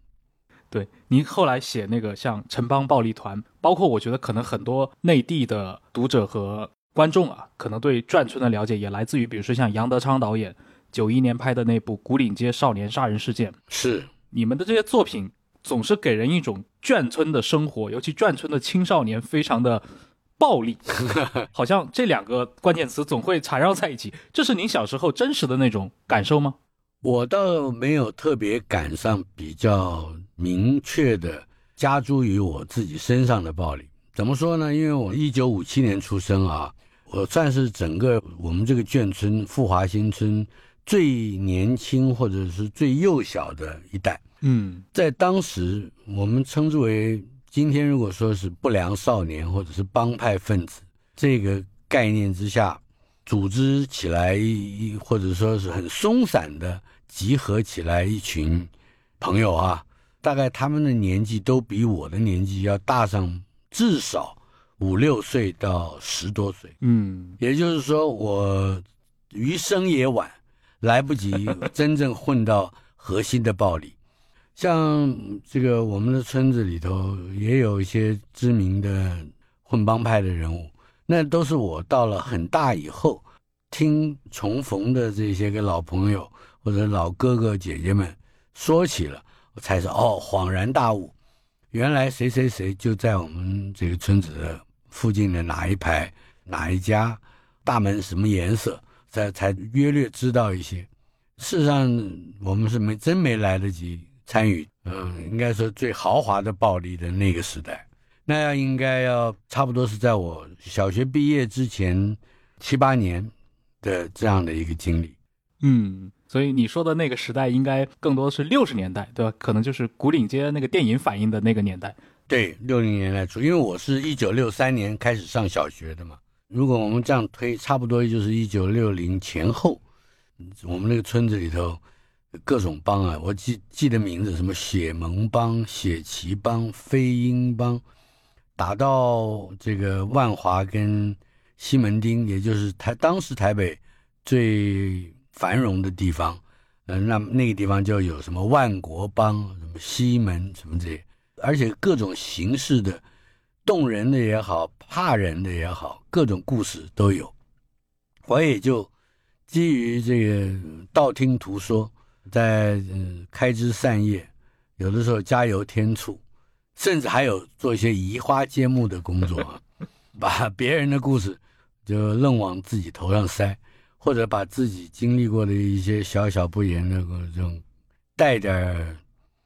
[0.73, 10.57] 对，您后来写那个像城邦暴力团，包括我觉得可能很多内地的读者和观众啊，可能对转村的了解也来自于，比如说像杨德昌导演
[10.91, 13.53] 九一年拍的那部《古岭街少年杀人事件》。
[13.69, 15.31] 是你们的这些作品
[15.63, 19.83] 总是给人一种眷村的生活，尤其眷村的青少年非常的
[20.39, 20.79] 暴力，
[21.53, 24.15] 好像这两个关键词总会缠绕在一起。
[24.33, 26.55] 这是您小时候真实的那种感受吗？
[27.03, 31.41] 我倒没有特别赶上比较明确的
[31.77, 33.85] 加诸于我自己身上的暴力。
[34.13, 34.75] 怎么说呢？
[34.75, 36.75] 因为我一九五七年出生啊，
[37.07, 40.45] 我算是整个我们这个眷村富华新村
[40.85, 44.21] 最年轻或者是最幼小的一代。
[44.41, 50.81] 嗯在当时，我们称之为今天如果说是不良少年或者是帮派分子
[51.15, 52.77] 这个概念之下，
[53.25, 58.69] 组织起来一或者说是很松散的集合起来一群
[59.21, 59.85] 朋友啊，
[60.23, 64.35] 大概他们的年纪都比我的年纪要大上至少
[64.79, 66.75] 五六岁到十多岁。
[66.81, 68.83] 嗯也就是说，我
[69.31, 70.31] 余生也晚，
[70.81, 73.93] 来不及真正混到核心的暴力。
[74.55, 75.13] 像
[75.45, 79.27] 这个我们的村子里头也有一些知名的
[79.63, 80.71] 混帮派的人物，
[81.07, 83.23] 那都是我到了很大以后，
[83.71, 86.31] 听重逢的这些个老朋友
[86.63, 88.15] 或者老哥哥姐姐们
[88.55, 91.13] 说起了，我才是哦恍然大悟，
[91.71, 96.13] 原来谁谁谁就在我们这个村子附近的哪一排
[96.45, 97.19] 哪一家，
[97.65, 100.87] 大门什么颜色，才才约略知道一些。
[101.39, 101.89] 事实上，
[102.41, 107.87] 我们是没真没来得及参与，嗯，应该说最豪华的暴力的那个时代，
[108.25, 112.17] 那要应该要差不多是在我小学毕业之前
[112.61, 113.29] 七八年
[113.81, 115.15] 的这样的一个经历。
[115.63, 119.35] 嗯，所以你说的那个时代应该更多是六十年代，对吧？
[119.39, 121.95] 可能就是古岭街那个电影反映的那个年代。
[122.27, 126.19] 对，六零年代初，因为我是一九六三年开始上小学的嘛。
[126.49, 129.79] 如果我们这样推，差不多就是一九六零前后，
[130.63, 131.79] 我们那个村子里头
[132.45, 137.79] 各种帮啊，我记记得名字，什么血盟帮、血旗帮、飞鹰帮，
[138.57, 141.15] 打到这个万华跟
[141.59, 143.79] 西门町，也就是台当时台北
[144.25, 145.12] 最
[145.43, 146.39] 繁荣的地方。
[146.87, 151.05] 呃，那那个地方就有什么万国帮、什么西门什么这些。
[151.43, 153.03] 而且各种形式的、
[153.67, 157.33] 动人的也好、怕人的也好，各种故事都有。
[158.27, 158.89] 我也就
[159.49, 160.57] 基于这个
[160.93, 161.91] 道听途说，
[162.31, 164.25] 在嗯开枝散叶，
[164.77, 166.21] 有的时候加油添醋，
[166.77, 169.61] 甚至还有做一些移花接木的工作，
[170.21, 171.37] 把别人的故事
[171.85, 173.59] 就愣往自己头上塞，
[174.05, 177.01] 或者把自己经历过的一些小小不言的
[177.33, 177.63] 这种
[178.17, 178.97] 带点儿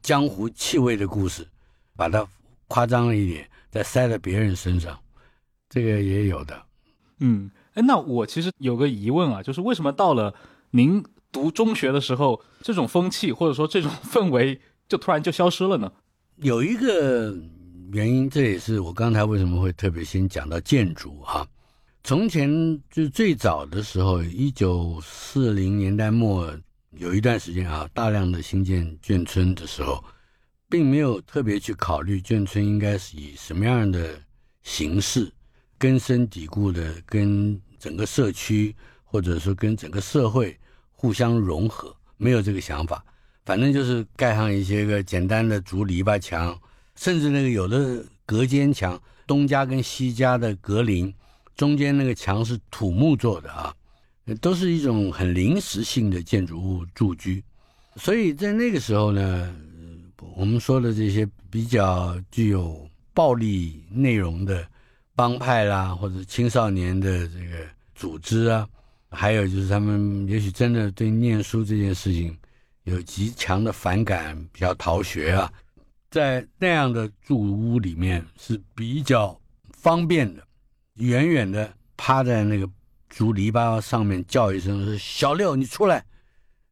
[0.00, 1.46] 江湖气味的故事。
[1.94, 2.26] 把它
[2.68, 4.98] 夸张了一点，再塞在别人身上，
[5.68, 6.62] 这个也有的。
[7.20, 10.34] 嗯，哎，那我其实有个疑问啊，就是为什么到了
[10.70, 15.90] 您读中学的时候，这种风气或者说这种氛围就突然就消失了呢？
[16.36, 17.34] 有一个
[17.92, 21.46] 原因，这也是我刚才为什么会特别先讲到建筑哈。
[22.06, 22.48] 从前
[22.88, 26.56] 就最早的时候，一九四零年代末
[26.92, 30.02] 有一段时间啊，大量的新建眷村的时候。
[30.68, 34.20] 并没有特别去考虑眷村应该是以什么样的
[34.62, 35.32] 形式
[35.78, 40.56] 根深蒂固的跟整个社区或者说跟整个社会
[40.90, 43.04] 互相融合，没有这个想法。
[43.44, 46.56] 反正就是盖上一些个简单的竹篱笆墙，
[46.94, 51.12] 甚至那个有的隔间墙，东家跟西家的隔邻，
[51.56, 53.74] 中间那个墙是土木做的啊，
[54.40, 57.42] 都是一种很临时性的建筑物住居。
[57.96, 59.54] 所以在那个时候呢。
[60.34, 64.66] 我们说的这些比较具有暴力内容的
[65.14, 68.68] 帮派啦，或者青少年的这个组织啊，
[69.08, 72.36] 还有就是他们也许真的对念书这件事情
[72.84, 75.50] 有极强的反感，比较逃学啊，
[76.10, 79.38] 在那样的住屋里面是比较
[79.72, 80.45] 方便的，
[80.96, 82.68] 远远的趴在那个
[83.09, 86.04] 竹篱笆上面叫一声说：“小六，你出来！”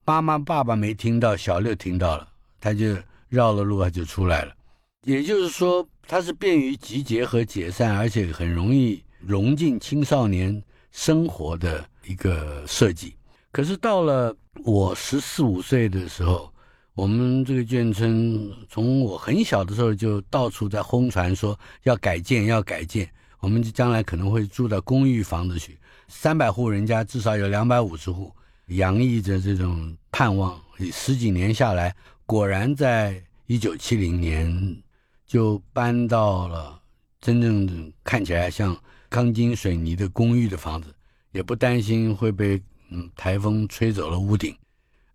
[0.04, 2.28] 妈妈、爸爸没听到，小六听到了，
[2.60, 2.96] 他就。
[3.30, 4.54] 绕了路，他就出来了。
[5.02, 13.16] 也就是说，它是便于集结和解散，而且很容易融进青少年生活的一个设计。
[13.50, 14.32] 可是到了
[14.64, 16.52] 我十四五岁的时候，
[16.94, 23.10] 我们这个眷村从我很小的时候就到处在轰传说要改建，要改建。
[23.44, 25.78] 我们将来可能会住到公寓房子去，
[26.08, 28.32] 三百户人家至少有两百五十户，
[28.68, 30.58] 洋溢着这种盼望。
[30.90, 31.94] 十几年下来。
[32.24, 34.82] 果然，在一九七零年
[35.26, 36.80] 就搬到了
[37.20, 38.74] 真正的看起来像
[39.10, 40.88] 钢筋水泥的公寓的房子，
[41.32, 44.56] 也不担心会被嗯台风吹走了屋顶。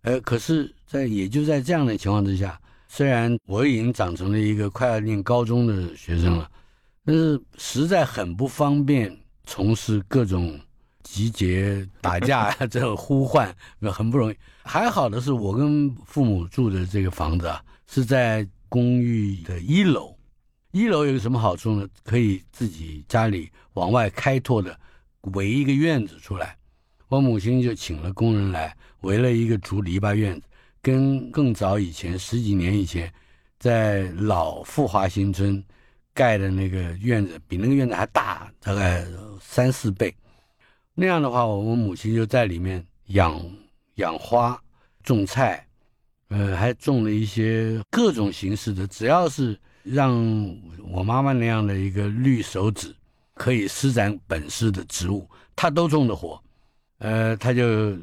[0.04, 6.48] 呃，可是，在也就在这样的情况之下，虽然我已经长成了一个快要念高中的学生了，
[7.10, 9.12] 但是实在很不方便
[9.44, 10.60] 从事各种
[11.02, 14.36] 集结、打架 这种呼唤，很不容易。
[14.62, 20.16] 还好的是，我跟父母住的这个房子啊，是在公寓的一楼。
[20.72, 21.88] 一楼有个什么好处呢？
[22.04, 24.80] 可以自己家里往外开拓的
[25.34, 26.56] 围一个院子出来。
[27.08, 30.46] 我母亲就请了工人来围了一个竹篱笆院子，
[30.80, 33.12] 跟更早以前十几年以前
[33.58, 35.64] 在老富华新村
[36.20, 39.06] 盖的那个院子比那个院子还大，大概
[39.42, 40.14] 三四倍。
[40.94, 43.40] 那样的话，我们母亲就在里面养
[43.96, 44.62] 养花、
[45.02, 45.66] 种菜，
[46.28, 49.58] 呃，还种了一些各种形式的，只要是。
[49.82, 50.14] 让
[50.92, 52.94] 我妈妈那样的一个绿手指
[53.34, 56.40] 可以施展本事的植物，她都种的活，
[57.00, 57.98] 呃，她就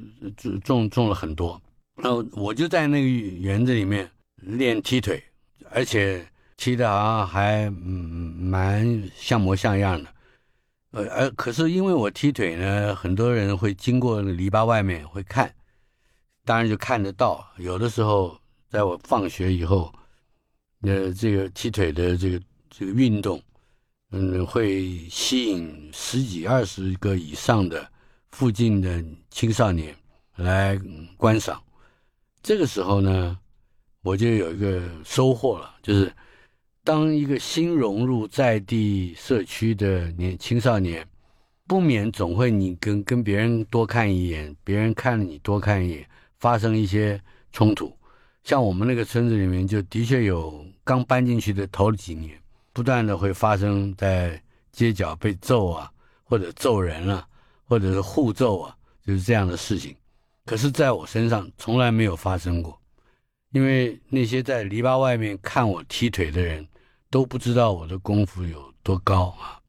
[0.64, 1.60] 种种了很多。
[2.02, 5.22] 然后我就在那个园子里面练踢腿，
[5.70, 6.26] 而且
[6.56, 10.08] 踢的好像还蛮像模像样的。
[10.90, 15.54] 呃，而可是因为我踢腿呢，很多人会经过篱笆外面会看，
[16.44, 17.46] 当然就看得到。
[17.58, 18.38] 有的时候
[18.68, 19.92] 在我放学以后。
[20.82, 22.40] 呃，这个踢腿的这个
[22.70, 23.42] 这个运动，
[24.10, 27.90] 嗯，会吸引十几二十个以上的
[28.30, 29.96] 附近的青少年
[30.36, 30.78] 来
[31.16, 31.60] 观赏。
[32.40, 33.36] 这个时候呢，
[34.02, 36.12] 我就有一个收获了，就是
[36.86, 41.04] 当一个新融入在地社区的年青少年，
[41.66, 47.20] 不免总会你跟跟别人多看一眼，别人看了你多看一眼，发生一些
[47.50, 47.92] 冲突。
[48.44, 52.40] 像我们那个村子里面，就的确有刚搬进去的头几年，
[52.72, 55.90] 不断的会发生在街角被揍啊，
[56.22, 57.26] 或者揍人啊，
[57.64, 59.92] 或者是互揍啊，就是这样的事情。
[60.44, 62.80] 可是，在我身上从来没有发生过，
[63.50, 66.64] 因为那些在篱笆外面看我踢腿的人，
[67.10, 69.60] 都不知道我的功夫有多高啊，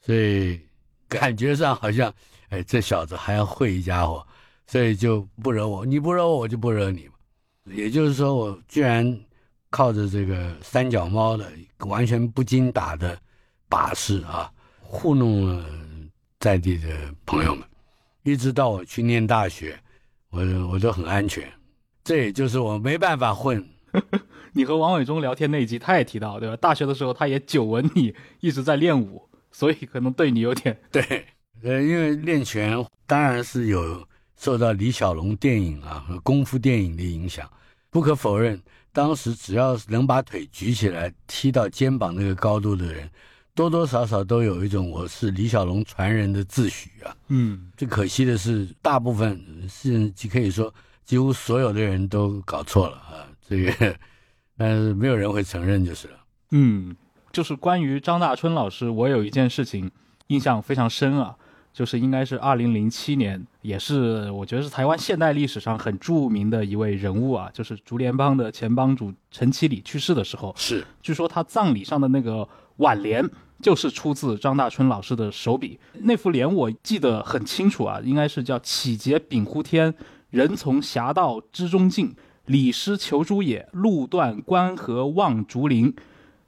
[0.00, 0.60] 所以
[1.08, 2.12] 感觉上好像，
[2.48, 4.26] 哎，这小子还要会一家伙，
[4.66, 7.14] 所以就不惹我，你不惹我，我就不惹你嘛。
[7.64, 9.18] 也就是说，我居然
[9.70, 11.50] 靠着这个三脚猫的
[11.86, 13.18] 完全不经打的
[13.68, 15.64] 把式啊，糊弄了
[16.40, 17.66] 在地的朋友们，
[18.22, 19.80] 一直到我去念大学，
[20.30, 21.50] 我我都很安全。
[22.02, 23.66] 这也就是我没办法混。
[24.52, 26.56] 你和王伟忠聊天那一集，他也提到，对吧？
[26.56, 31.02] 大学的时候，他也久闻你一直在练武，所以可能对你有点 对。
[31.62, 34.06] 呃，因为练拳当然是有。
[34.36, 37.48] 受到李小龙电影啊和功夫电影的影响，
[37.88, 38.60] 不可否认，
[38.92, 43.08] 当时只要能把腿举起来踢到肩膀那个高度的人，
[43.54, 47.16] 多多少少都有一种我是李小龙传人的自诩啊。
[47.28, 53.13] 嗯，最可惜的是，大部分是可以说几乎所有的人都搞错了啊。
[53.48, 53.96] 这个，
[54.56, 56.18] 但是没有人会承认就是了。
[56.50, 56.94] 嗯，
[57.32, 59.90] 就是关于张大春老师，我有一件事情
[60.28, 61.36] 印象非常深啊。
[61.72, 73.28] 就是应该是二零零七年，也是我觉得是台湾现代历史上很著名的一位人物啊，就是竹联帮的前帮主陈其礼去世的时候，是据说他葬礼上的那个挽联
[73.60, 79.92] 就是出自张大春老师的手笔，那幅联我记得很清楚啊，应该是叫“启节禀乎天，
[80.30, 82.14] 人从侠道之中进，
[82.46, 85.94] 李师求诸也，路断关河望竹林”。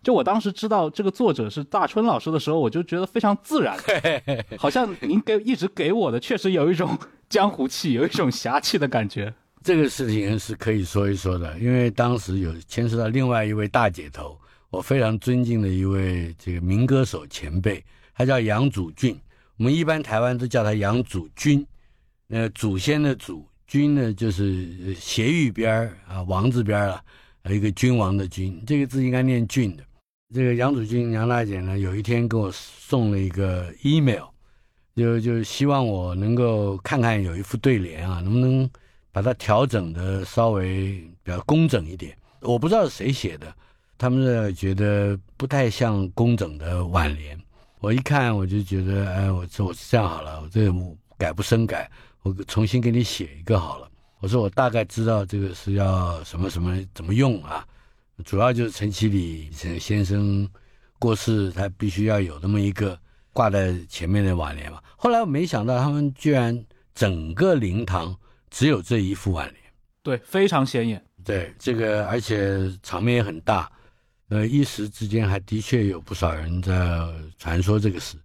[0.02, 3.76] 就我当时知道这个作者是大春老师的时候，我就觉得非常自然，
[4.56, 6.96] 好像您给一直给我的确实有一种
[7.28, 9.34] 江湖气，有一种侠气的感觉。
[9.64, 14.38] 这个事情是可以说一说的，因为当时有牵涉到另外一位大姐头，
[14.70, 19.18] 我非常尊敬的一位这个民歌手前辈，他叫杨祖俊，
[19.56, 21.66] 我们一般台湾都叫他杨祖君。
[22.28, 27.02] 那祖先的祖，君呢就是斜玉边啊，王字边儿啊，
[27.50, 29.84] 一个君王的君，这个字应该念俊的。
[30.34, 34.24] 这个杨祖君杨大姐呢，有一天给我送了一个 email，
[34.96, 38.68] 就就希望我能够看看有一副对联啊，能不能
[39.12, 42.16] 把它调整的稍微比较工整一点。
[42.40, 43.54] 我不知道是谁写的，
[43.96, 47.38] 他们觉得不太像工整的挽联。
[47.78, 50.74] 我一看我就觉得，哎，我说我这样好了，我这个
[51.16, 51.88] 改不生改，
[52.26, 53.88] 我重新给你写一个好了。
[54.18, 57.64] 我说我大概知道这个是要什么什么怎么用啊。
[58.24, 60.48] 主要就是陈其礼陈先生
[60.98, 62.98] 过世，他必须要有那么一个
[63.32, 64.82] 挂在前面的挽联嘛。
[64.96, 66.64] 后来我没想到，他们居然
[66.94, 68.16] 整个灵堂
[68.50, 69.62] 只有这一副挽联，
[70.02, 71.00] 对，非常显眼。
[71.22, 73.70] 对，这个而且场面也很大，
[74.30, 76.74] 呃，一时之间还的确有不少人在
[77.38, 78.16] 传说这个事。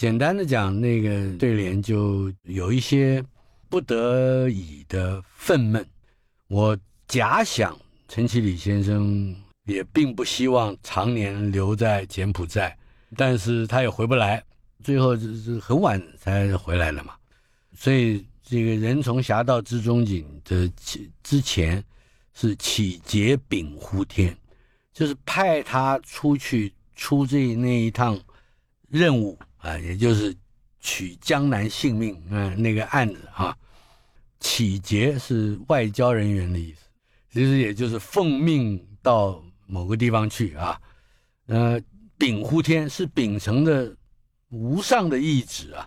[0.00, 3.22] 简单的讲，那个对联就有一些
[3.68, 5.84] 不得已的愤懑。
[6.48, 6.74] 我
[7.06, 7.78] 假想。
[8.08, 9.36] 陈其礼先生
[9.66, 12.74] 也并不希望常年留在柬埔寨，
[13.14, 14.42] 但是他也回不来，
[14.82, 17.14] 最后是很晚才回来了嘛。
[17.76, 20.66] 所以这个人从侠盗之中景的
[21.22, 21.84] 之前
[22.32, 24.34] 是启节禀呼天，
[24.94, 28.18] 就是派他出去出这那一趟
[28.88, 30.34] 任务啊，也就是
[30.80, 33.56] 取江南性命嗯那个案子啊。
[34.40, 36.86] 启节是外交人员的意思，
[37.30, 40.80] 其实也就是奉命到某个地方去啊。
[41.46, 41.78] 呃，
[42.16, 43.94] 禀呼天是秉承的
[44.48, 45.86] 无上的意志啊。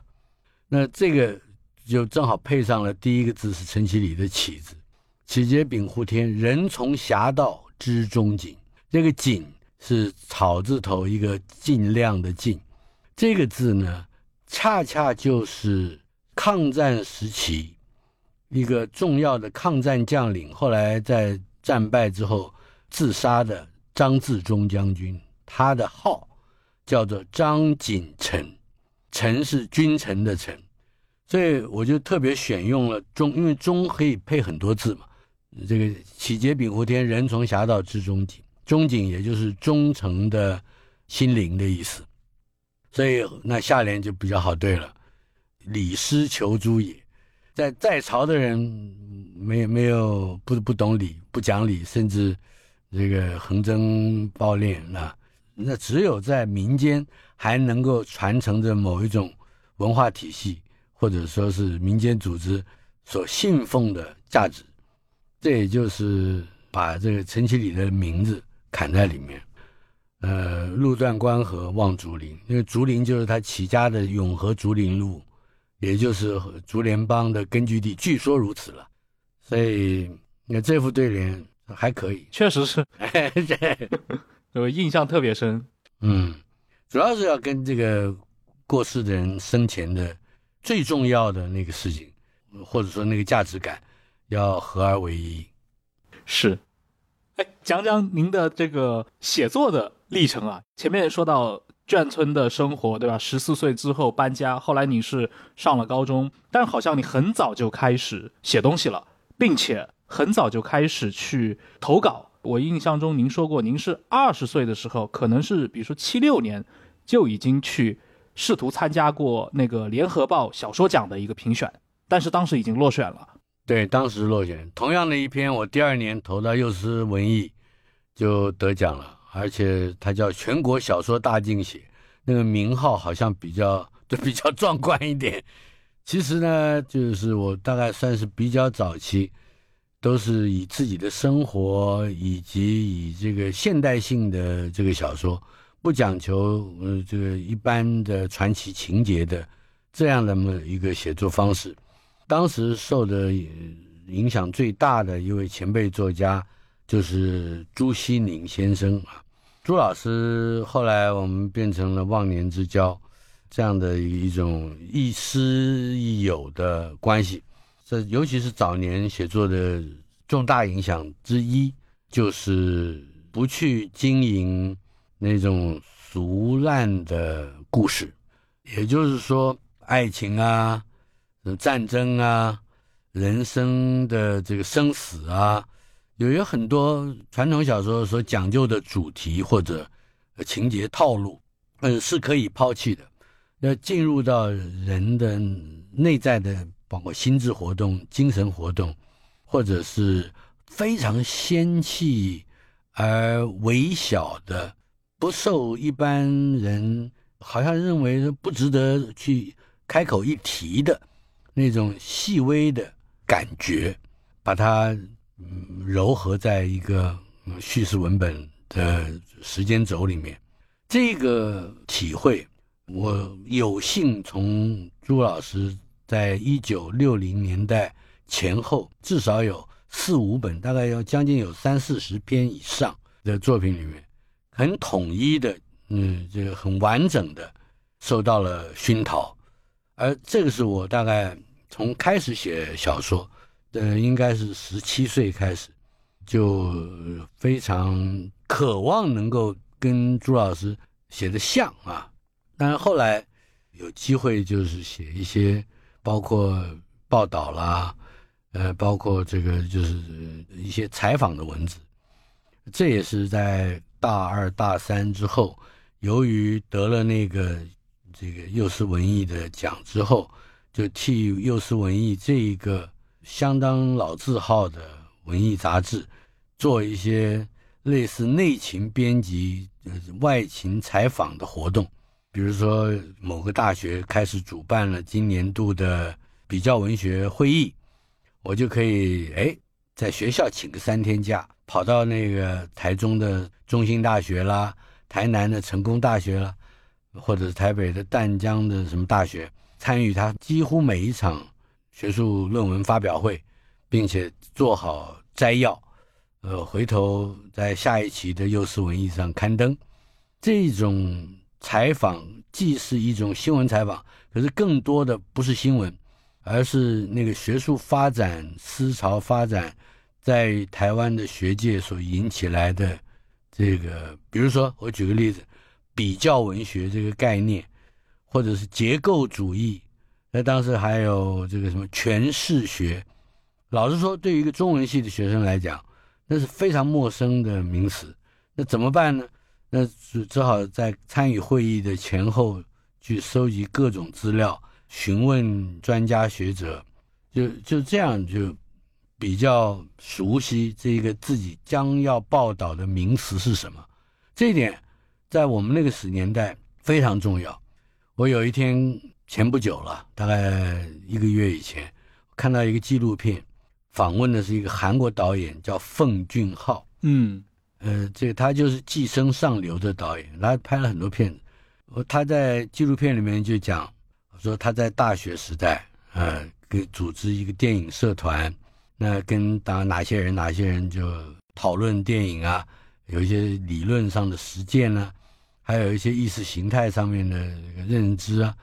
[0.68, 1.40] 那这个
[1.84, 4.76] 就正好配上了第一个字是陈其礼的启字，
[5.26, 8.56] 启节禀呼天，人从侠盗知中景。
[8.92, 9.44] 这个景
[9.80, 12.60] 是草字头一个尽量的尽，
[13.16, 14.06] 这个字呢，
[14.48, 16.00] 恰恰就是
[16.36, 17.76] 抗战时期。
[18.50, 22.54] 一个重要的抗战将领，后来在战败之后
[22.92, 26.28] 自杀的张自忠将军，他的号
[26.86, 28.56] 叫做张锦臣，
[29.12, 30.62] 臣是君臣的臣，
[31.26, 35.08] 所以我就特别选用了忠，因为忠可以配很多字嘛。
[35.68, 40.62] 这个启节禀呼天，人从侠盗知中景，中景也就是忠诚的
[41.08, 42.04] 心灵的意思，
[42.94, 44.94] 所以那下联就比较好对了，
[45.66, 46.96] 李师求诸也。
[47.56, 48.58] 在在朝的人
[49.36, 52.36] 没有没有不不懂礼不讲理，甚至
[52.92, 55.16] 这个横征暴敛啊，
[55.56, 59.34] 那只有在民间还能够传承着某一种
[59.78, 60.62] 文化体系，
[60.94, 62.64] 或者说是民间组织
[63.06, 64.64] 所信奉的价值。
[65.42, 68.42] 这也就是把这个陈其礼的名字
[68.72, 69.42] 砍在里面。
[70.24, 75.22] 呃，路转关河望竹林，因为竹林就是他起家的永和竹林路。
[75.80, 78.88] 也就是竹联帮的根据地，据说如此了，
[79.42, 80.10] 所以
[80.46, 82.86] 那这副对联还可以，确实是，
[84.54, 85.62] 对我印象特别深。
[86.00, 86.34] 嗯，
[86.88, 88.16] 主要是要跟这个
[88.66, 90.16] 过世的人生前的
[90.62, 92.10] 最重要的那个事情，
[92.64, 93.78] 或者说那个价值感，
[94.30, 95.46] 要合而为一。
[96.26, 96.58] 是，
[97.36, 101.62] 哎，讲讲您的这个写作的历程啊，前面说到。
[101.86, 103.18] 眷村的生活，对吧？
[103.18, 109.06] 十四岁之后搬家，后来你是上了高中，但是好像你很早就开始写东西了，
[109.38, 112.32] 并且很早就开始去投稿。
[112.42, 116.64] 我印象中您说过，您是二十岁的时候，可能是比如说七六年
[117.06, 118.00] 就已经去
[118.34, 121.70] 试图参加过那个联合报小说奖的一个评选，
[122.08, 123.28] 但是当时已经落选了。
[123.66, 124.72] 对，当时落选。
[124.74, 127.52] 同样的一篇，我第二年投到幼师文艺
[128.16, 129.13] 就得奖了。
[129.34, 131.82] 而且它叫全国小说大竞写，
[132.24, 135.44] 那个名号好像比较就比较壮观一点。
[136.06, 139.32] 其实呢，就是我大概算是比较早期，
[140.02, 145.42] 都是以自己的生活以及以这个现代性的这个小说，
[145.82, 149.48] 不讲求呃这个一般的传奇情节的
[149.94, 151.74] 这样的么一个写作方式。
[152.28, 153.34] 当时受的
[154.08, 156.46] 影响最大的一位前辈作家
[156.86, 159.23] 就是朱西宁先生啊。
[159.64, 163.00] 朱老师后来我们变成了忘年之交，
[163.50, 167.42] 这样的一种亦师亦友的关系。
[167.86, 169.82] 这尤其是早年写作的
[170.28, 171.74] 重大影响之一，
[172.10, 174.76] 就是不去经营
[175.18, 175.80] 那种
[176.12, 178.14] 俗烂的故事，
[178.76, 180.84] 也就是说，爱情啊、
[181.58, 182.60] 战争啊、
[183.14, 185.66] 人生的这个生死啊。
[186.18, 189.90] 有有很多传统小说所讲究的主题或者
[190.46, 191.42] 情节套路，
[191.82, 193.04] 嗯，是可以抛弃的。
[193.62, 195.40] 要进入到人的
[195.92, 198.96] 内在的，包括心智活动、精神活动，
[199.44, 200.32] 或者是
[200.68, 202.46] 非常仙气
[202.92, 204.76] 而微小的，
[205.18, 209.56] 不受一般人好像认为不值得去
[209.88, 211.02] 开口一提的
[211.56, 212.94] 那种细微的
[213.26, 213.98] 感觉，
[214.44, 214.96] 把它。
[215.86, 217.18] 糅合在一个
[217.60, 220.40] 叙事文本的时间轴里面，
[220.88, 222.48] 这个体会，
[222.88, 225.78] 我有幸从朱老师
[226.08, 227.94] 在一九六零年代
[228.28, 234.04] 前后至少有四五本，大概要将近有三四十篇以上的作品里面，
[234.52, 235.58] 很统一的，
[235.90, 237.54] 嗯，这个很完整的
[238.00, 239.36] 受到了熏陶，
[239.96, 241.38] 而这个是我大概
[241.70, 243.30] 从开始写小说。
[243.74, 245.70] 呃，应该是十七岁开始，
[246.26, 246.74] 就
[247.36, 250.78] 非常渴望能够跟朱老师
[251.10, 252.10] 写的像啊。
[252.56, 253.26] 但是后来
[253.72, 255.64] 有机会，就是写一些
[256.02, 256.64] 包括
[257.08, 257.96] 报道啦，
[258.52, 260.00] 呃，包括这个就是
[260.56, 261.78] 一些采访的文字，
[262.72, 265.58] 这也是在大二大三之后，
[266.02, 267.58] 由于得了那个
[268.14, 270.30] 这个幼师文艺的奖之后，
[270.72, 272.88] 就替幼师文艺这一个
[273.24, 274.82] 相当老字号的
[275.24, 276.06] 文艺杂志
[276.58, 277.48] 做一些
[277.84, 279.70] 类似内勤编辑、
[280.22, 281.88] 外勤采访的活动。
[282.32, 286.18] 比如说，某个大学开始主办了今年度的
[286.48, 287.74] 比较文学会议，
[288.42, 289.56] 我就可以哎，
[289.96, 294.76] 在学校请个三天假，跑到那个台中的中兴大学啦，
[295.08, 296.56] 台南的成功大学啦，
[297.14, 299.48] 或者台北的淡江的什么大学，
[299.78, 301.46] 参与他几乎每一场
[301.94, 303.42] 学术论文发表会，
[303.88, 305.82] 并且做好摘要，
[306.42, 309.78] 呃，回头在下一期的《幼师文艺》上刊登
[310.42, 311.26] 这种。
[311.66, 312.22] 采访
[312.52, 315.98] 既是一种新闻采访，可是更多的不是新闻，
[316.42, 319.74] 而是那个学术发展、思潮发展
[320.20, 323.00] 在台湾的学界所引起来的
[323.50, 325.42] 这个，比如说我举个例子，
[325.96, 327.64] 比较文学这个概念，
[328.26, 329.82] 或者是结构主义，
[330.36, 333.06] 那当时还有这个什么诠释学，
[333.70, 335.80] 老实说，对于一个中文系的学生来讲，
[336.26, 338.16] 那是非常陌生的名词，
[338.56, 339.24] 那怎么办呢？
[339.70, 342.64] 那只只好在参与会议的前后
[343.00, 346.84] 去收集各种资料，询问专家学者，
[347.32, 348.56] 就就这样就
[349.20, 353.86] 比较熟悉这个自己将要报道的名词是什么。
[354.34, 354.76] 这一点
[355.30, 357.62] 在我们那个时年代非常重要。
[358.16, 361.92] 我有一天前不久了，大概一个月以前，
[362.36, 363.44] 看到一个纪录片，
[363.92, 366.86] 访问的是一个韩国导演，叫奉俊昊。
[367.02, 367.44] 嗯。
[367.86, 372.06] 呃，这个他就是《寄生上流》的导演，他拍了很多片子。
[372.08, 373.92] 他在纪录片里面就讲
[374.40, 378.56] 说，他在大学时代，呃，给组织一个电影社团，
[378.96, 381.06] 那跟当哪些人哪些人就
[381.54, 382.66] 讨论电影啊，
[383.08, 385.12] 有一些理论上的实践呢，
[385.62, 387.38] 还有一些意识形态上面的
[387.86, 388.56] 认知啊。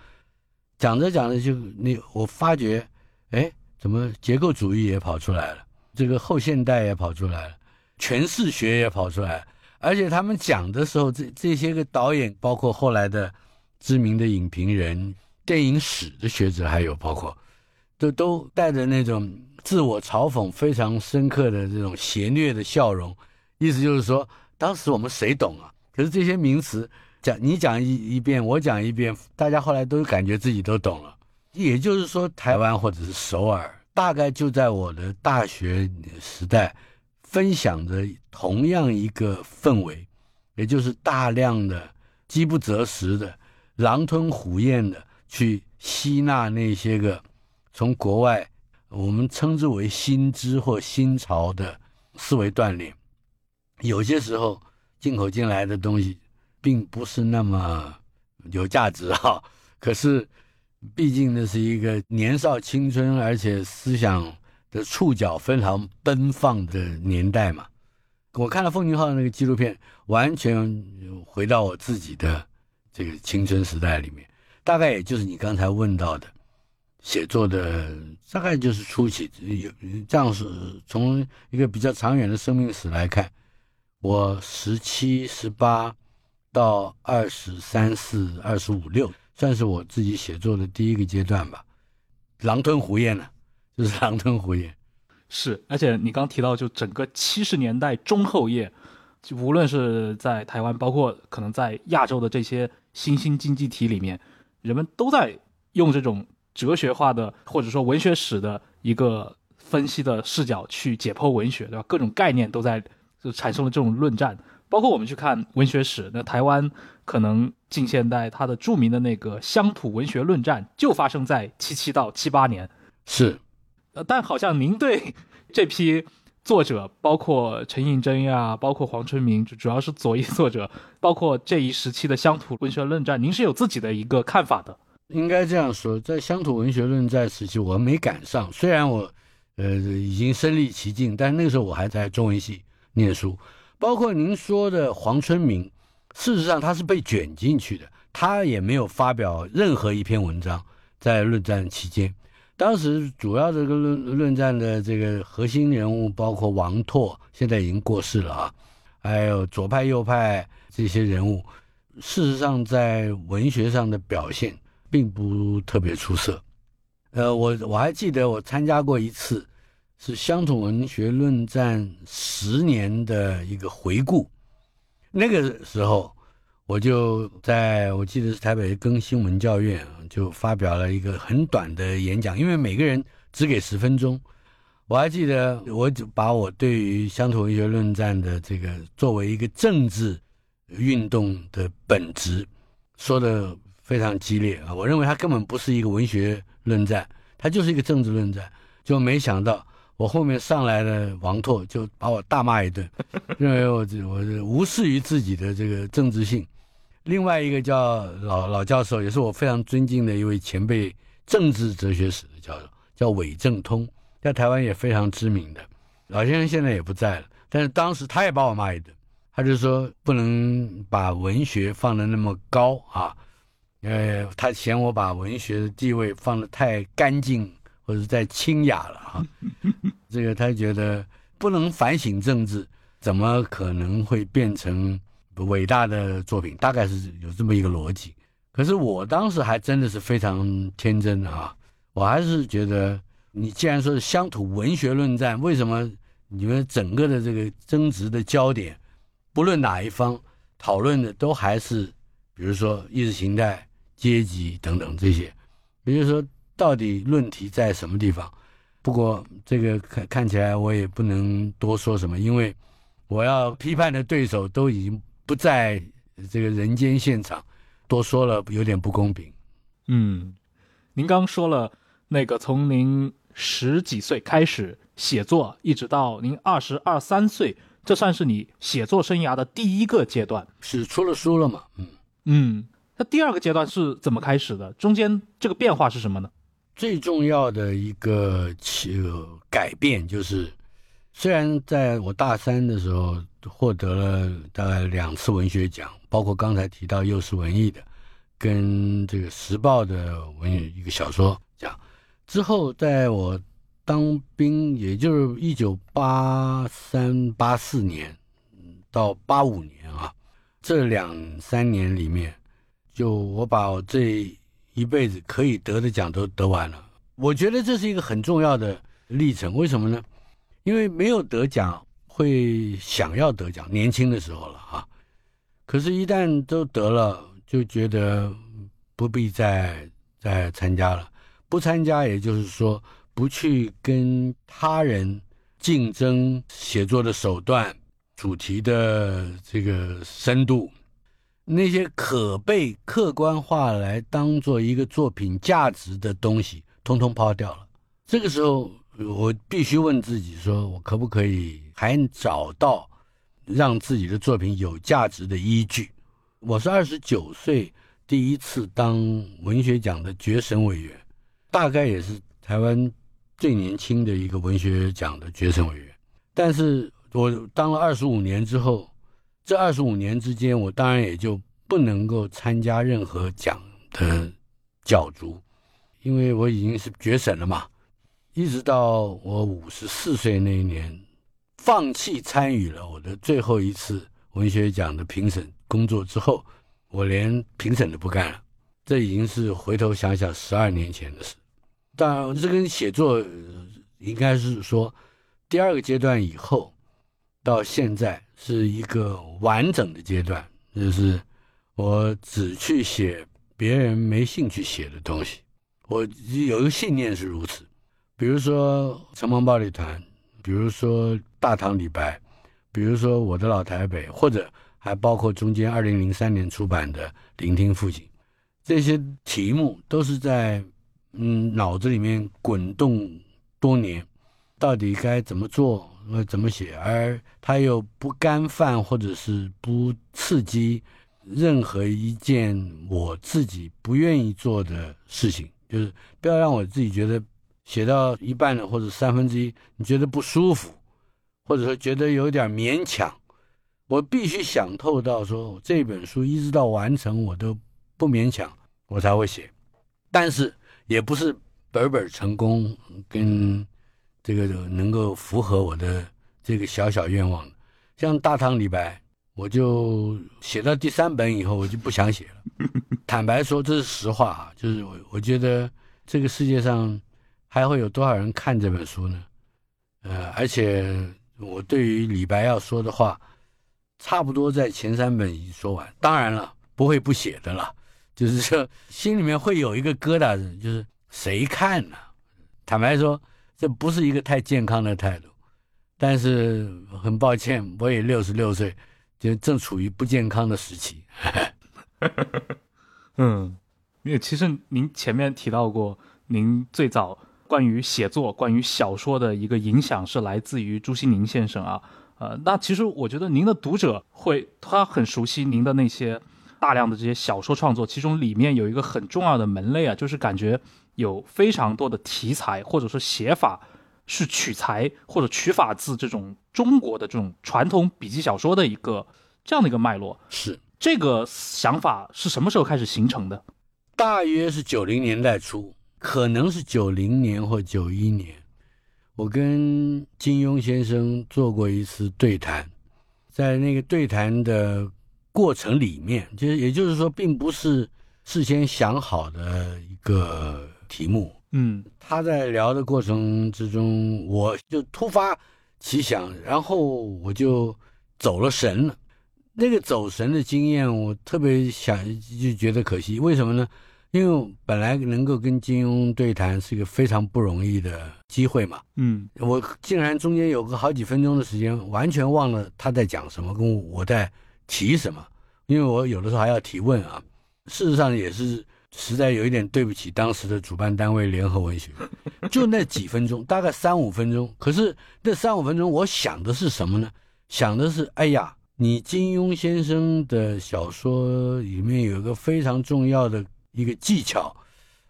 [0.80, 2.84] 讲着讲着就那我发觉，
[3.32, 5.58] 哎，怎么结构主义也跑出来了，
[5.94, 7.54] 这个后现代也跑出来了。
[7.98, 9.46] 诠释学也跑出来，
[9.78, 13.30] 而且他们讲的时候，这这些个导演，包括后来的
[13.78, 15.14] 知名的影评人、
[15.44, 17.36] 电影史的学者，还有包括，
[17.98, 19.30] 都都带着那种
[19.62, 23.14] 自我嘲讽非常深刻的这种邪虐的笑容，
[23.58, 24.26] 意思就是说，
[24.56, 25.70] 当时我们谁懂啊？
[25.94, 26.88] 可是这些名词
[27.22, 31.16] 讲你讲一一遍，我讲一遍，大家后来都感觉自己都懂了。
[31.52, 35.90] 也就是说，台湾或者是首尔，大概就在我的大学
[36.20, 36.74] 时代。
[37.22, 40.04] 分享着同样一个氛围，
[40.56, 41.88] 也就是大量的
[42.26, 43.32] 饥不择食的、
[43.76, 47.22] 狼吞虎咽的去吸纳那些个
[47.72, 48.44] 从国外
[48.88, 51.78] 我们称之为新知或新潮的
[52.16, 52.92] 思维锻炼。
[53.82, 54.60] 有些时候
[54.98, 56.18] 进口进来的东西
[56.60, 57.94] 并不是那么
[58.52, 59.42] 有价值哈，
[59.80, 60.28] 可是
[60.94, 64.36] 毕竟那是一个年少青春，而且思想。
[64.72, 67.66] 的触角非常奔放的年代嘛，
[68.34, 70.80] 我看了奉俊昊那个纪录片，完全
[71.26, 72.46] 回到我自己的
[72.92, 74.24] 这个青春时代里面，
[74.62, 76.28] 大概也就是你刚才问到的，
[77.02, 77.92] 写作的
[78.30, 79.68] 大概就是初期有
[80.06, 80.44] 这样是
[80.86, 83.28] 从一个比较长远的生命史来看，
[84.02, 85.92] 我十七十八
[86.52, 91.64] 到二十三四二十五六，算是我自己写作的第一个阶段吧，
[92.40, 93.26] 狼吞虎咽呢。
[93.76, 94.74] 就是狼吞虎咽，
[95.30, 98.70] 是，而且你刚提到，就整个七十年代中后叶，
[99.22, 104.20] 就无论是在台湾，包括可能在亚洲的这些新兴经济体里面，
[104.60, 105.34] 人们都在
[105.72, 111.84] 用这种哲学化的或者说文学史的一个分析的视角去解剖文学，对吧？
[111.88, 112.84] 各种概念都在
[113.22, 114.36] 就产生了这种论战。
[114.70, 116.70] 包括我们去看文学史，那台湾
[117.04, 122.70] 可能近现代它的著名的那个乡土文学论战，就发生在七七到七八年，
[123.04, 123.38] 是。
[123.92, 125.12] 呃，但好像您对
[125.52, 126.04] 这批
[126.44, 134.78] 作者，包括陈映真呀，包括黄春明，主要是左翼作者，包括这一时期的乡土文学论战，您是有自己的一个看法的。
[135.08, 138.48] 应该这样说，在乡土文学论战时期，我没赶上。
[138.52, 139.10] 虽然我，
[139.56, 142.62] 呃，已经身历其境，但那个时候我还在中文系
[142.92, 143.36] 念书。
[143.80, 145.62] 包括您说的黄春明，
[146.14, 150.62] 事实上他是被卷进去的，他也没有发表任何一篇文章
[151.00, 152.14] 在论战期间。
[152.58, 158.54] 当时主要这个论论战的这个核心人物包括王拓，现在已经过世了啊，
[158.98, 161.42] 还有左派右派这些人物，
[162.02, 164.54] 事实上在文学上的表现
[164.90, 166.38] 并不特别出色。
[167.12, 169.48] 呃，我我还记得我参加过一次，
[170.02, 174.26] 是乡土文学论战十年的一个回顾。
[175.10, 176.10] 那个时候，
[176.64, 184.18] 我就在我记得是台北更新文教院就发表了一个很短的演讲，因为每个人只给十分钟。
[184.86, 190.18] 我还记得，我就把我对于乡土文学论战的这个作为一个政治
[190.68, 192.48] 运动的本质
[192.96, 194.74] 说的非常激烈啊！
[194.74, 198.50] 我认为它根本不是一个文学论战，它就是一个政治论战。
[198.82, 199.64] 就没想到
[200.00, 202.88] 我后面上来的王拓就把我大骂一顿，
[203.36, 206.46] 认为我这我是无视于自己的这个政治性。
[207.02, 210.90] 另外一个叫老老教授，也是我非常尊敬的一位前辈，
[211.26, 213.86] 政治哲学史的教授，叫韦正通。
[214.22, 215.60] 在台湾也非常知名的
[216.06, 218.90] 老先生现在也不在了，但是当时他也把我骂一顿，
[219.34, 223.14] 他就说不能把文学放得那么高啊，
[223.82, 229.26] 呃，他嫌我把文学的地位放得太干净或者太清雅了啊，
[230.10, 231.04] 这个他觉得
[231.38, 232.66] 不能反省政治，
[233.00, 234.98] 怎么可能会变成
[235.36, 236.56] 伟大的作品？
[236.56, 238.14] 大概是有这么一个逻辑。
[238.52, 241.54] 可是我当时还真的是非常天真啊，
[241.92, 243.00] 我还是觉得。
[243.32, 245.88] 你既然说是乡土文学论战，为什么
[246.26, 248.76] 你们整个的这个争执的焦点，
[249.32, 250.20] 不论哪一方
[250.58, 251.84] 讨论的都还是，
[252.34, 255.32] 比如说意识形态、阶级等等这些，
[255.84, 256.24] 也就是说，
[256.56, 258.28] 到底论题在什么地方？
[258.82, 262.54] 不过这个看看起来我也不能多说什么，因为
[263.08, 265.82] 我要批判的对手都已经不在
[266.30, 267.44] 这个人间现场，
[267.88, 269.32] 多说了有点不公平。
[269.88, 270.34] 嗯，
[270.94, 271.72] 您刚说了
[272.08, 273.12] 那个从您。
[273.32, 281.62] 十几岁开始写作，一直到您二十二三岁，这算是你写作生涯的第一个阶段，是出了书了嘛？
[281.76, 281.86] 嗯
[282.24, 284.72] 嗯，那第二个阶段是怎么开始的？
[284.72, 286.28] 中间这个变化是什么呢？
[286.80, 288.98] 最重要的一个起
[289.50, 290.50] 改变就是，
[291.12, 297.82] 虽然在我大三的时候获得了大概两次文学奖，包括刚才提到幼师文艺的，
[298.38, 301.78] 跟这个时报的文一个小说奖。
[302.26, 303.38] 之后，在我
[303.84, 308.16] 当兵，也就是一九八三八四年
[308.90, 310.10] 到八五年啊，
[310.62, 312.34] 这两三年里面，
[312.94, 314.34] 就我把这
[314.80, 316.82] 一辈子可以得的奖都得完了。
[317.16, 319.54] 我觉得这是一个很重要的历程。
[319.54, 320.02] 为什么呢？
[320.62, 324.86] 因为没有得奖会想要得奖，年轻的时候了啊。
[325.66, 328.34] 可是，一旦都得了，就觉得
[328.96, 329.86] 不必再
[330.18, 331.10] 再参加了。
[331.48, 335.20] 不参加，也就是说，不去跟他人
[335.58, 337.76] 竞争写作的手段、
[338.16, 340.70] 主题的这个深度，
[341.44, 347.66] 那些可被客观化来当做一个作品价值的东西，通通抛掉了。
[348.06, 352.88] 这个时候，我必须问自己：说我可不可以还找到
[353.44, 355.90] 让自己的作品有价值的依据？
[356.40, 357.72] 我是二十九岁
[358.06, 358.98] 第一次当
[359.42, 360.98] 文学奖的决审委员。
[361.52, 362.92] 大概也是台湾
[363.38, 365.94] 最年轻的一个文学奖的决审委员，
[366.34, 368.89] 但是我当了二十五年之后，
[369.44, 373.60] 这二十五年之间，我当然也就不能够参加任何奖
[373.92, 374.30] 的
[374.84, 375.40] 角逐，
[376.02, 377.66] 因为我已经是决审了嘛。
[378.34, 380.96] 一直到我五十四岁那一年，
[381.58, 386.44] 放弃参与了我的最后一次文学奖的评审工作之后，
[386.90, 388.40] 我连评审都不干了。
[388.84, 391.34] 这已经是回头想想十二年前的事。
[391.96, 393.20] 当然，这跟写作
[393.98, 394.94] 应该是说，
[395.48, 396.72] 第二个阶段以后，
[397.42, 400.42] 到现在是一个完整的阶段，
[400.74, 401.20] 就是
[401.74, 403.22] 我只去写
[403.56, 405.40] 别人没兴趣写的东西。
[405.88, 406.02] 我
[406.46, 407.66] 有一个信念是如此，
[408.16, 410.00] 比如说《城邦暴力团》，
[410.42, 412.16] 比如说《大唐李白》，
[412.72, 418.02] 比如说《我的老台北》，或者还包括中间二零零三年出版的《聆听父亲》，
[418.64, 420.64] 这些题目都是在。
[421.12, 423.10] 嗯，脑子里面滚动
[423.58, 424.06] 多年，
[424.60, 426.76] 到底该怎么做，呃，怎么写？
[426.76, 430.82] 而他又不干犯，或者是不刺激
[431.24, 432.54] 任何一件
[432.88, 437.22] 我自己不愿意做的事情，就是不要让我自己觉得
[437.64, 440.72] 写到一半的或者三分之一，你觉得不舒服，
[441.44, 443.12] 或者说觉得有点勉强。
[443.86, 447.56] 我必须想透到说，这本书一直到完成，我都
[447.96, 448.52] 不勉强，
[448.86, 449.50] 我才会写。
[450.10, 450.54] 但是。
[450.86, 451.32] 也不是
[451.70, 452.76] 本本成功，
[453.08, 453.64] 跟
[454.30, 456.06] 这个能够符合我的
[456.40, 457.44] 这个小小愿望。
[457.96, 459.00] 像大唐李白，
[459.34, 462.70] 我就写到第三本以后，我就不想写了。
[463.08, 465.68] 坦白说，这是实话啊，就是我我觉得
[466.06, 467.00] 这个世界上
[467.48, 469.24] 还会有多少人看这本书呢？
[470.02, 470.96] 呃，而且
[471.38, 473.20] 我对于李白要说的话，
[473.98, 475.92] 差不多在前三本已经说完。
[475.98, 477.74] 当然了，不会不写的了，
[478.14, 481.96] 就是说心里面会有一个疙瘩，就是谁看呢？
[482.64, 483.20] 坦白说，
[483.60, 485.28] 这不是一个太健康的态度。
[485.98, 486.66] 但是
[487.02, 488.74] 很抱歉，我也六十六岁，
[489.18, 491.04] 就正处于不健康的时期。
[493.18, 493.54] 嗯，
[494.02, 495.98] 因为其实您前面提到过，
[496.28, 501.82] 您最早关于写作、关于小说的一个影响是来自于朱西宁先生啊。
[502.18, 506.18] 呃，那其实我觉得您的读者会，他很熟悉您的那些
[506.58, 510.58] 大量的这些小说创作，其中里面有一个很重要的门类啊，就是感觉
[511.00, 513.60] 有非常多的题材或者说写法
[514.06, 519.06] 是取材或者取法自这种中国的这种传统笔记小说的一个
[519.44, 520.20] 这样的一个脉络。
[520.28, 523.44] 是这个想法是什么时候开始形成的？
[523.96, 528.34] 大约是九零年代初，可能是九零年或九一年。
[529.16, 532.66] 我跟金庸先生做过一次对谈，
[533.28, 534.90] 在那个对谈的
[535.30, 537.86] 过程里面，就是也就是说，并不是
[538.24, 541.34] 事先想好的一个题目。
[541.52, 545.34] 嗯他在聊的过程之中，我就突发
[545.78, 547.74] 奇想，然后我就
[548.18, 548.94] 走了神了。
[549.52, 551.98] 那个走神的经验，我特别想
[552.38, 553.18] 就觉得可惜。
[553.18, 553.66] 为什么呢？
[554.12, 558.80] 因为本来能够跟金庸对谈是一个非常不容易的机会嘛。
[558.96, 564.30] 嗯我竟然中间有个好几分钟的时间，完全忘了他在讲什么，跟我在
[564.66, 565.24] 提什么。
[565.66, 567.22] 因为我有的时候还要提问啊。
[567.66, 568.64] 事实上也是
[568.96, 571.90] 实在有一点对不起当时的主办单位联合文学，
[572.50, 574.52] 就那几分钟，大概三五分钟。
[574.58, 577.10] 可是那三五分钟，我想的是什么呢？
[577.48, 584.54] 想的是，哎呀，你金庸先生的小说里面有一个非常重要的一个技巧，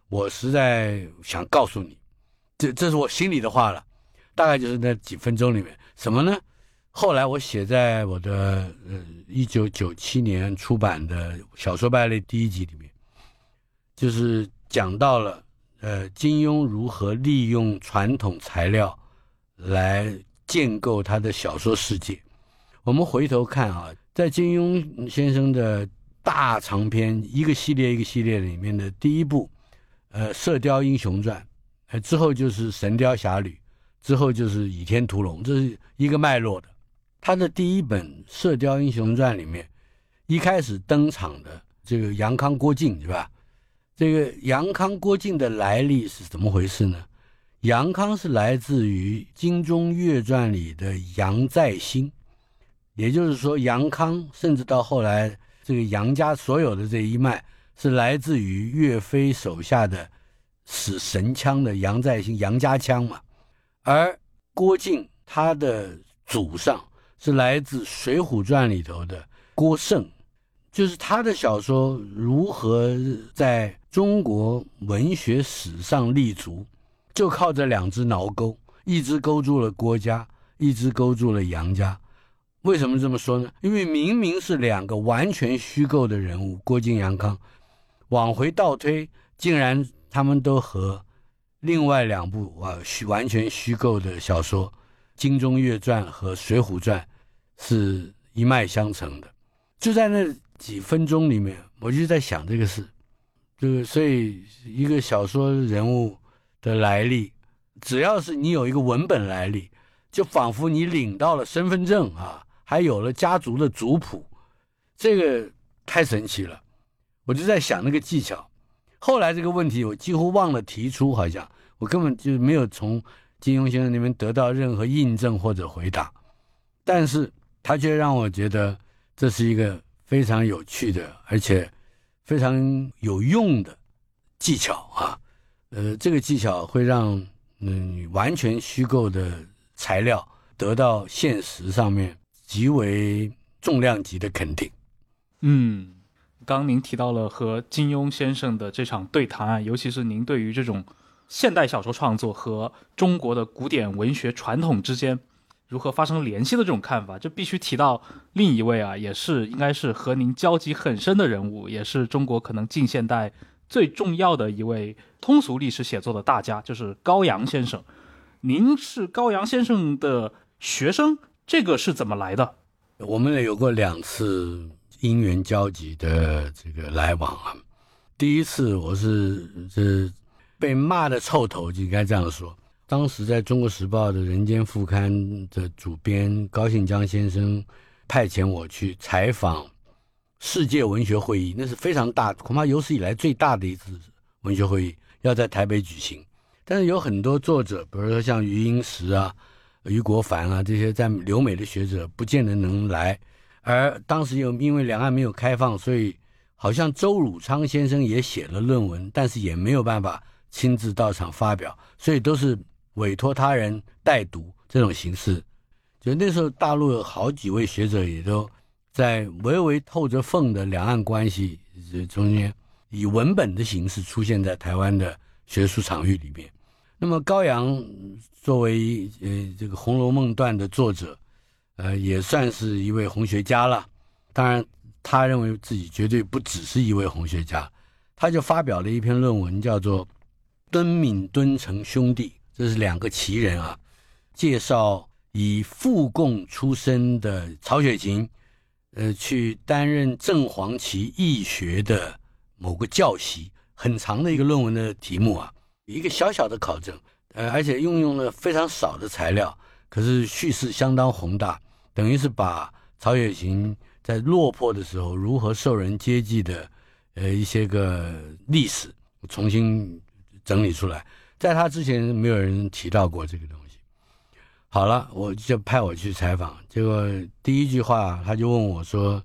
[0.08, 1.98] 我实在想告诉你。
[2.58, 3.82] 这这是我心里的话了，
[4.34, 6.38] 大概就是那几分钟里面，什么呢？
[6.90, 12.89] 后来我写在我的呃一九九七年出版的小说败类第一集里面，
[14.01, 15.44] 就是讲到了
[15.82, 18.98] 呃金庸如何利用传统材料
[19.57, 20.11] 来
[20.46, 22.18] 建构他的小说世界。
[22.82, 25.86] 我们回头看啊，在金庸先生的
[26.22, 29.51] 大长篇一个系列一个系列里面的第一部，
[30.12, 31.36] 呃《射雕英雄传》。
[31.88, 33.51] 呃，之后就是《神雕侠侣》，
[34.01, 36.68] 之后就是《倚天屠龙》，这是一个脉络的。
[37.20, 39.68] 他的第一本《射雕英雄传》里面，
[40.26, 43.30] 一开始登场的这个杨康、郭靖，是吧？
[44.01, 47.05] 这个杨康、郭靖的来历是怎么回事呢？
[47.61, 52.11] 杨康是来自于《金钟岳传》里的杨再兴，
[52.94, 57.44] 也就是说，杨康甚至到后来，这个杨家所有的这一脉
[57.76, 60.09] 是来自于岳飞手下的。
[60.64, 63.20] 使神枪的杨再兴，杨家枪嘛，
[63.82, 64.18] 而
[64.55, 65.90] 郭靖他的
[66.24, 66.82] 祖上
[67.18, 69.22] 是来自《水浒传》里头的
[69.55, 70.09] 郭胜，
[70.72, 72.96] 就是他的小说如何
[73.34, 76.66] 在中国文学史上立足，
[77.14, 80.26] 就靠这两只挠钩，一只勾住了郭家，
[80.59, 81.99] 一只勾住了杨家。
[82.62, 83.51] 为什么这么说呢？
[83.61, 87.38] 因为明明是两个完全虚构的人物，郭靖、杨康，
[88.09, 89.88] 往回倒推，竟然。
[90.12, 91.01] 他们都和
[91.61, 94.66] 另外两部啊虚完全虚构的小说
[95.14, 96.99] 《金钟岳传》和《水浒传》
[97.64, 99.32] 是一脉相承的。
[99.78, 100.26] 就在那
[100.59, 102.84] 几分钟里面，我就在想这个事。
[103.61, 106.16] 就是所以一个小说人物
[106.62, 107.30] 的来历，
[107.82, 109.68] 只要是你有一个文本来历，
[110.11, 114.24] 就仿佛你领到了身份证啊，还有了家族的族谱，
[114.96, 115.46] 这个
[115.84, 116.58] 太神奇了。
[117.26, 118.48] 我就在想那个技巧。
[118.98, 121.46] 后来这个问题我几乎忘了提出，好像
[121.76, 123.02] 我根本就没有从
[123.40, 126.11] 金庸先生那边得到任何印证或者回答，
[126.82, 127.30] 但是
[127.62, 128.74] 他却让我觉得
[129.14, 131.70] 这是一个非常有趣的，而且
[132.30, 133.76] 非常有用的
[134.38, 135.18] 技巧啊。
[135.70, 137.26] 呃，这个技巧会让
[137.58, 139.36] 嗯完全虚构的
[139.74, 140.24] 材料
[140.56, 142.16] 得到现实上面
[142.46, 144.70] 极为重量级的肯定。
[145.40, 145.96] 嗯。
[146.46, 150.84] 刚您提到了和金庸先生的这场对谈，尤其是您对于这种
[151.28, 155.18] 现代小说创作和中国的古典文学传统之间
[155.70, 158.02] 如何发生联系的这种看法，就必须提到
[158.34, 163.32] 另一位啊，也是应该是和您交集很深的人物，也是中国可能近现代
[163.68, 167.82] 最重要的一位通俗历史写作的大家，就是高阳先生。
[168.42, 171.16] 您是高阳先生的学生，
[171.46, 172.56] 这个是怎么来的？
[172.98, 174.68] 我们有过两次。
[175.00, 177.56] 因缘交集的这个来往啊，
[178.18, 180.12] 第一次我是是
[180.58, 182.54] 被骂的臭头，就应该这样说。
[182.91, 185.12] 当时在中国时报的《人间副刊》
[185.49, 187.64] 的主编高信江先生
[188.09, 189.64] 派遣我去采访
[190.41, 193.93] 世界文学会议，那是非常大，恐怕有史以来最大的一次
[194.41, 196.20] 文学会议，要在台北举行。
[196.64, 199.32] 但是有很多作者，比如说像余英时啊、
[199.84, 203.16] 余国凡啊这些在留美的学者，不见得能来。
[203.61, 206.16] 而当时又因为两岸没有开放，所以
[206.57, 210.20] 好像周汝昌先生也写了论文，但是也没有办法
[210.51, 212.59] 亲自到场发表，所以都是。
[213.01, 215.42] 委托他人代读这种形式，
[216.01, 218.48] 就那时候大陆有好几位学者也都
[218.92, 221.59] 在微微透着缝的两岸关系
[222.11, 222.53] 中间，
[222.90, 226.48] 以文本的形式出现在台湾的学术场域里面。
[226.98, 227.82] 那么高阳
[228.42, 229.28] 作为呃
[229.59, 231.18] 这个《红楼梦》段的作者，
[231.76, 233.86] 呃也算是一位红学家了。
[234.34, 234.62] 当然，
[235.03, 237.70] 他认为自己绝对不只是一位红学家，
[238.14, 240.07] 他就发表了一篇论文，叫做
[240.70, 242.28] 《敦敏敦诚兄弟》。
[242.61, 243.78] 这是两个奇人啊，
[244.34, 248.28] 介绍以附贡出身的曹雪芹，
[248.92, 252.20] 呃，去担任正黄旗义学的
[252.58, 255.50] 某个教习，很长的一个论文的题目啊，
[255.86, 256.94] 一个小小的考证，
[257.32, 259.58] 呃，而且运用了非常少的材料，
[259.88, 261.58] 可是叙事相当宏大，
[261.94, 266.70] 等于是把曹雪芹在落魄的时候如何受人接济的，
[267.14, 268.94] 呃，一些个历史
[269.30, 269.98] 重新
[270.44, 271.06] 整理出来。
[271.41, 273.78] 在他之前，没有人提到过这个东西。
[274.68, 276.55] 好了，我就派我去采访。
[276.68, 277.03] 结果
[277.43, 279.20] 第一句话，他就问我说：“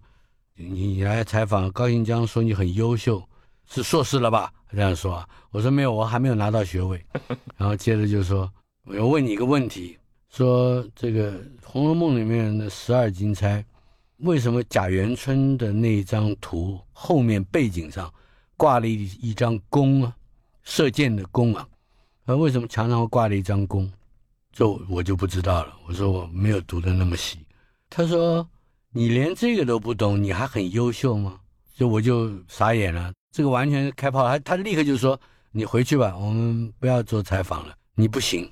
[0.56, 3.22] 你你来采访高新江，说你很优秀，
[3.70, 5.28] 是硕士了吧？”这样说。
[5.52, 7.06] 我说：“没有，我还没有拿到学位。
[7.58, 8.50] ”然后接着就说
[8.88, 9.98] ：“我要问你一个问题，
[10.30, 11.34] 说这个
[11.66, 13.62] 《红楼梦》里面的十二金钗，
[14.20, 18.10] 为什么贾元春的那一张图后面背景上
[18.56, 20.16] 挂了一一张弓啊，
[20.64, 21.68] 射箭的弓啊？”
[22.28, 23.90] 那为什么墙上会挂了一张弓？
[24.52, 25.74] 这我就不知道了。
[25.88, 27.38] 我说我没有读的那么细。
[27.90, 28.48] 他说
[28.92, 31.40] 你连这个都不懂，你还很优秀吗？
[31.76, 33.14] 就我就傻眼了。
[33.32, 35.20] 这个完全开炮，他他立刻就说
[35.52, 38.50] 你回去吧，我们不要做采访了，你不行。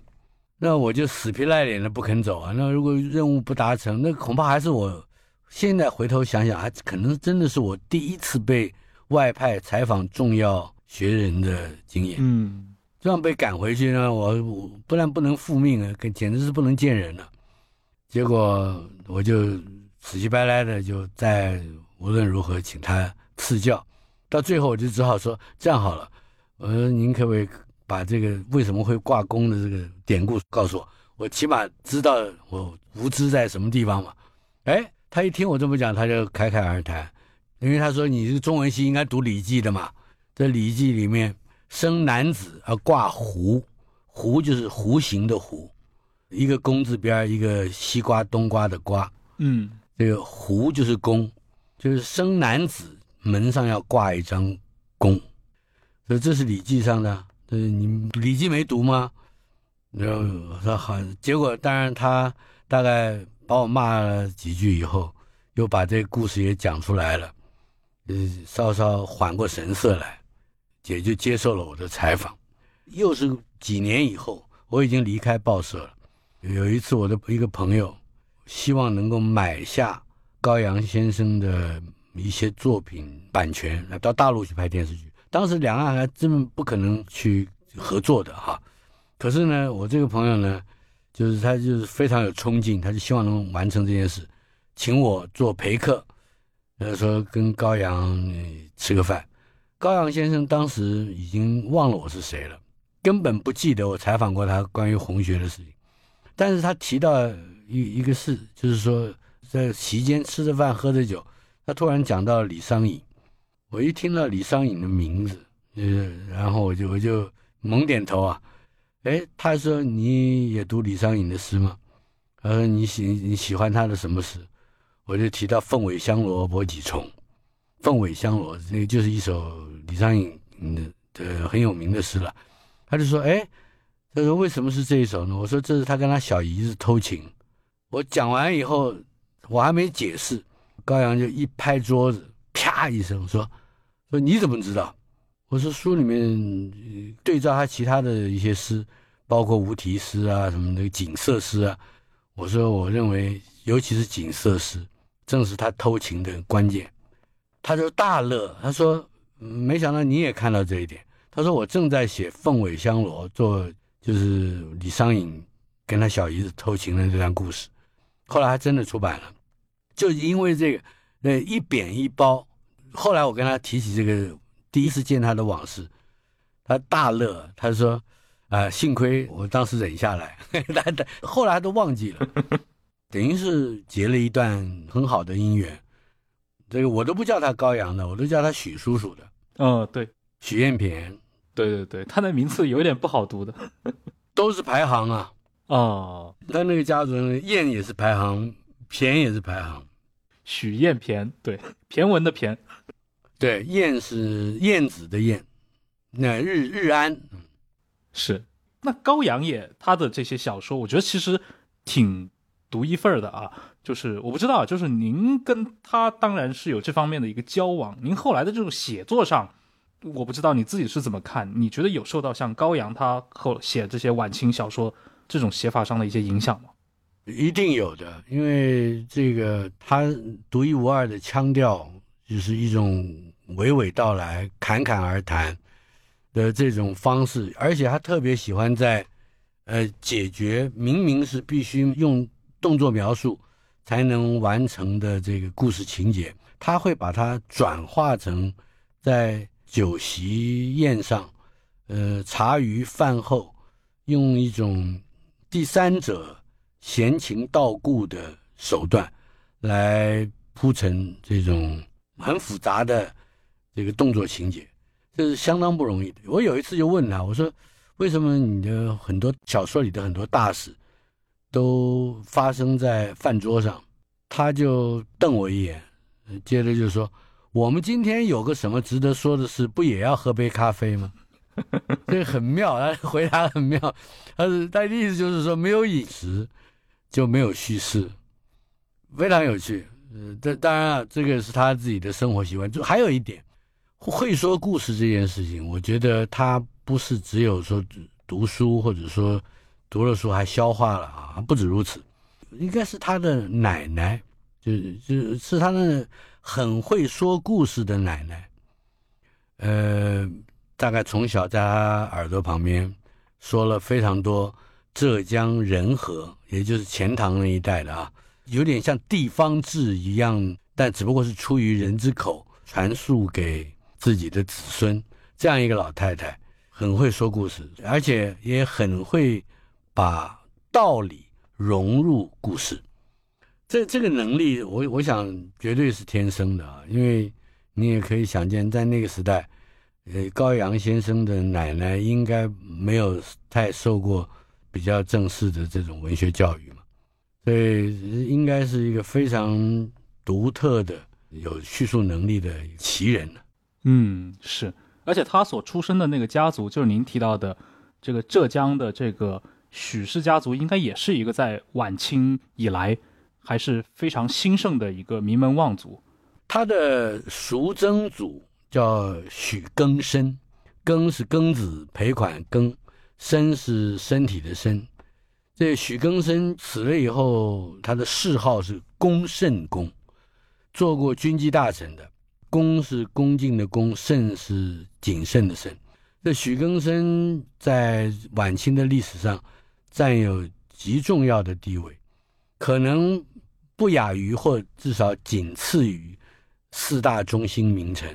[0.60, 2.54] 那我就死皮赖脸的不肯走啊。
[2.56, 5.04] 那如果任务不达成，那恐怕还是我
[5.50, 8.72] 现在回头想想，还可能真的是我第一次被
[9.08, 12.18] 外派采访重要学人的经验。
[12.20, 12.73] 嗯。
[13.04, 14.34] 这样被赶回去呢，我
[14.88, 17.30] 不然不能复命啊，跟简直是不能见人了。
[18.08, 19.58] 结果我就
[20.00, 21.62] 死乞白赖的就在
[21.98, 23.86] 无论如何请他赐教，
[24.30, 26.10] 到最后我就只好说这样好了，
[26.56, 27.50] 我说您可不可以
[27.86, 30.88] 把这个为什么会挂弓的这个典故告诉我，
[31.18, 34.14] 我起码知道我无知在什么地方嘛。
[34.64, 37.06] 哎，他一听我这么讲，他就侃侃而谈，
[37.60, 39.90] 因为他说你这个中文系应该读《礼记》的嘛，
[40.34, 41.36] 在《礼记》里面。
[41.74, 43.60] 生男子而挂弧，
[44.14, 45.68] 弧就是弧形的弧，
[46.30, 51.30] 一个弓字边一个西瓜冬瓜的瓜，嗯，这个弧就是弓，
[51.80, 54.56] 就是生男子门上要挂一张
[55.00, 55.20] 弓，
[56.08, 57.26] 所以这是《礼记》上的。
[57.48, 57.88] 这你
[58.20, 59.12] 《礼记》没读吗？
[59.90, 60.20] 然后
[60.54, 62.32] 我说好，结果当然他
[62.68, 65.12] 大概把我骂了几句以后，
[65.56, 67.34] 又把这个故事也讲出来了，
[68.10, 68.16] 呃，
[68.46, 70.20] 稍稍缓过神色来。
[70.88, 72.38] 也就接受了我的采访，
[72.86, 75.94] 又是几年以后，我已经离开报社了。
[76.42, 77.96] 有一次，我的一个朋友
[78.46, 80.02] 希望能够买下
[80.42, 81.82] 高阳先生的
[82.16, 85.06] 一些作品版权，来到大陆去拍电视剧。
[85.30, 88.62] 当时两岸还真不可能去合作的哈。
[89.18, 90.62] 可是呢，我这个朋友呢，
[91.14, 94.28] 就是他就是非常有冲劲，他就希望能完成这件事，
[94.76, 96.06] 请我做陪客，
[96.80, 98.22] 呃，说跟高阳
[98.76, 99.26] 吃个饭。
[99.84, 102.58] 高阳先生当时已经忘了我是谁了，
[103.02, 105.74] 根本不记得我采访过他关于红学的事情。
[106.38, 107.28] 但是他提到
[107.68, 109.14] 一一个事，就是说
[109.50, 111.22] 在席间吃着饭喝着酒，
[111.66, 113.02] 他突然讲到李商隐。
[113.72, 115.38] 我一听到李商隐的名字，
[115.76, 115.84] 呃，
[116.30, 117.30] 然后我就我就
[117.60, 118.42] 猛点头啊。
[119.02, 121.78] 哎，他说你也读李商隐的诗吗？
[122.38, 124.40] 他说你喜你喜欢他的什么诗？
[125.04, 127.06] 我就提到“凤尾香罗伯几重”。
[127.84, 130.40] 凤尾香罗，那个就是一首李商隐
[131.14, 132.34] 的很有名的诗了。
[132.86, 133.48] 他就说：“哎，
[134.14, 137.24] 他说为什么是这一首呢？”我说：“这是他跟他小姨子偷情。”
[137.90, 138.96] 我讲完以后，
[139.50, 140.44] 我还没解释，
[140.86, 143.50] 高阳就一拍桌子，啪一声说
[144.10, 144.96] ：“说你怎么知道？”
[145.50, 148.84] 我说：“书里面对照他其他的一些诗，
[149.28, 151.78] 包括无题诗啊，什么那个景色诗啊。”
[152.34, 154.84] 我说：“我认为，尤其是景色诗，
[155.28, 156.92] 正是他偷情的关键。”
[157.62, 159.08] 他就大乐，他说
[159.44, 165.44] ：“没想到你也看到这一点。”他说：“我正在写《凤尾香罗》做就是李商隐
[165.86, 167.68] 跟他小姨子偷情的这段故事。
[168.26, 169.34] 后来还真的出版了，
[169.96, 170.84] 就因为这个，
[171.24, 172.48] 呃，一贬一褒。
[172.94, 174.38] 后来我跟他提起这个
[174.72, 175.88] 第一次见他的往事，
[176.64, 178.02] 他大乐，他说
[178.50, 180.38] ：“啊，幸亏我当时忍下来。
[180.74, 182.28] ”他他后来都忘记了，
[183.10, 185.80] 等于是结了一段很好的姻缘。
[186.70, 189.28] 这个我都不叫他高阳的，我都叫他许叔叔的。
[189.58, 191.20] 嗯，对，许艳萍，
[191.54, 193.54] 对对对，他的名字有点不好读的，
[194.34, 195.32] 都是排行啊。
[195.68, 198.54] 哦，他那个家族，燕也是排行，
[198.90, 199.86] 骈也是排行。
[200.44, 202.58] 许燕骈，对，骈文的骈，
[203.40, 205.46] 对，燕是燕子的燕。
[206.12, 207.22] 那日日安，
[208.12, 208.44] 是。
[208.82, 211.40] 那高阳也他的这些小说，我觉得其实
[211.86, 212.30] 挺
[212.70, 213.50] 独一份的啊。
[213.84, 217.98] 就是我不知道，就是您跟他当然是有这方面的一个交往。
[218.02, 219.54] 您后来的这种写作上，
[220.02, 221.52] 我不知道你自己是怎么看？
[221.56, 224.94] 你觉得有受到像高阳他后写这些晚清小说？
[225.28, 226.70] 这种写法上的一些影响吗？
[227.26, 230.04] 一定有的，因为这个他
[230.50, 231.90] 独一无二的腔调，
[232.28, 233.04] 就是一种
[233.50, 235.58] 娓娓道来、侃侃而谈
[236.34, 239.04] 的这种方式，而且他特别喜欢在
[239.64, 242.28] 呃解决明明是必须用
[242.60, 243.40] 动作描述
[243.86, 248.54] 才能完成的这个故事情节，他会把它转化成
[249.02, 251.30] 在酒席宴上，
[251.88, 253.54] 呃茶余饭后
[254.06, 255.00] 用一种。
[255.50, 256.36] 第三者
[256.82, 259.08] 闲情道故的手段，
[259.60, 261.80] 来铺成这种
[262.18, 263.14] 很复杂的
[263.76, 264.68] 这个动作情节，
[265.16, 266.22] 这是相当不容易的。
[266.26, 267.54] 我有一次就问他，我说
[267.98, 270.76] ：“为什么你的很多小说里的很多大事
[271.54, 273.82] 都发生在饭桌上？”
[274.28, 275.82] 他就瞪我一眼，
[276.44, 277.10] 接着就说
[277.54, 281.14] ：“我们今天有个什么值得说的事，不也要喝杯咖啡吗？”
[282.08, 283.80] 这很妙，他回答很妙，
[284.36, 286.50] 他是他的意思就是说，没有饮食
[287.12, 288.10] 就没有叙事，
[289.16, 289.86] 非常有趣。
[290.12, 292.72] 呃，这当然啊，这个是他自己的生活习惯。
[292.72, 293.44] 就还有一点，
[294.00, 297.84] 会说故事这件事情，我觉得他不是只有说
[298.26, 299.40] 读书，或者说
[299.94, 302.02] 读了书还消化了啊，不止如此，
[302.54, 304.20] 应该是他的奶奶，
[304.60, 306.04] 就是就是他的
[306.42, 308.50] 很会说故事的奶奶，
[309.58, 310.28] 呃。
[310.76, 312.94] 大概从小在他耳朵旁边
[313.40, 314.54] 说了非常多
[314.94, 318.12] 浙江仁和，也就是钱塘那一带的啊，
[318.46, 325.02] 有点像地方志一样，但只不过是出于人之口传述给自己的子孙。
[325.38, 326.38] 这样一个老太太
[326.68, 329.42] 很会说故事，而且也很会
[329.94, 330.40] 把
[330.72, 331.26] 道理
[331.56, 332.82] 融入故事。
[333.68, 337.32] 这这个能力，我我想绝对是天生的啊，因为
[337.74, 339.50] 你也可以想见，在那个时代。
[340.14, 344.30] 呃，高阳先生的奶奶应该没有太受过
[344.70, 346.84] 比较正式的这种文学教育嘛，
[347.46, 349.90] 所以应该是一个非常
[350.26, 350.94] 独特的、
[351.30, 353.34] 有叙述能力的奇人
[353.86, 354.74] 嗯，是，
[355.06, 357.56] 而且他所出生的那个家族，就是您提到的
[358.02, 359.42] 这个浙江的这个
[359.74, 362.98] 许氏家族，应该也是一个在晚清以来
[363.40, 366.02] 还是非常兴盛的一个名门望族。
[366.48, 368.48] 他的叔曾祖。
[368.74, 370.40] 叫许庚申，
[370.84, 372.74] 庚是庚子赔款庚，
[373.20, 374.88] 申是身体的申。
[375.54, 379.92] 这许庚申死了以后，他的谥号是恭慎公，
[380.74, 382.10] 做过军机大臣的。
[382.50, 385.78] 恭是恭敬的恭，慎是谨慎的慎。
[386.24, 389.40] 这许庚申在晚清的历史上
[389.94, 391.96] 占有极重要的地位，
[392.58, 393.24] 可能
[393.76, 396.18] 不亚于或至少仅次于
[396.72, 398.10] 四大中心名城。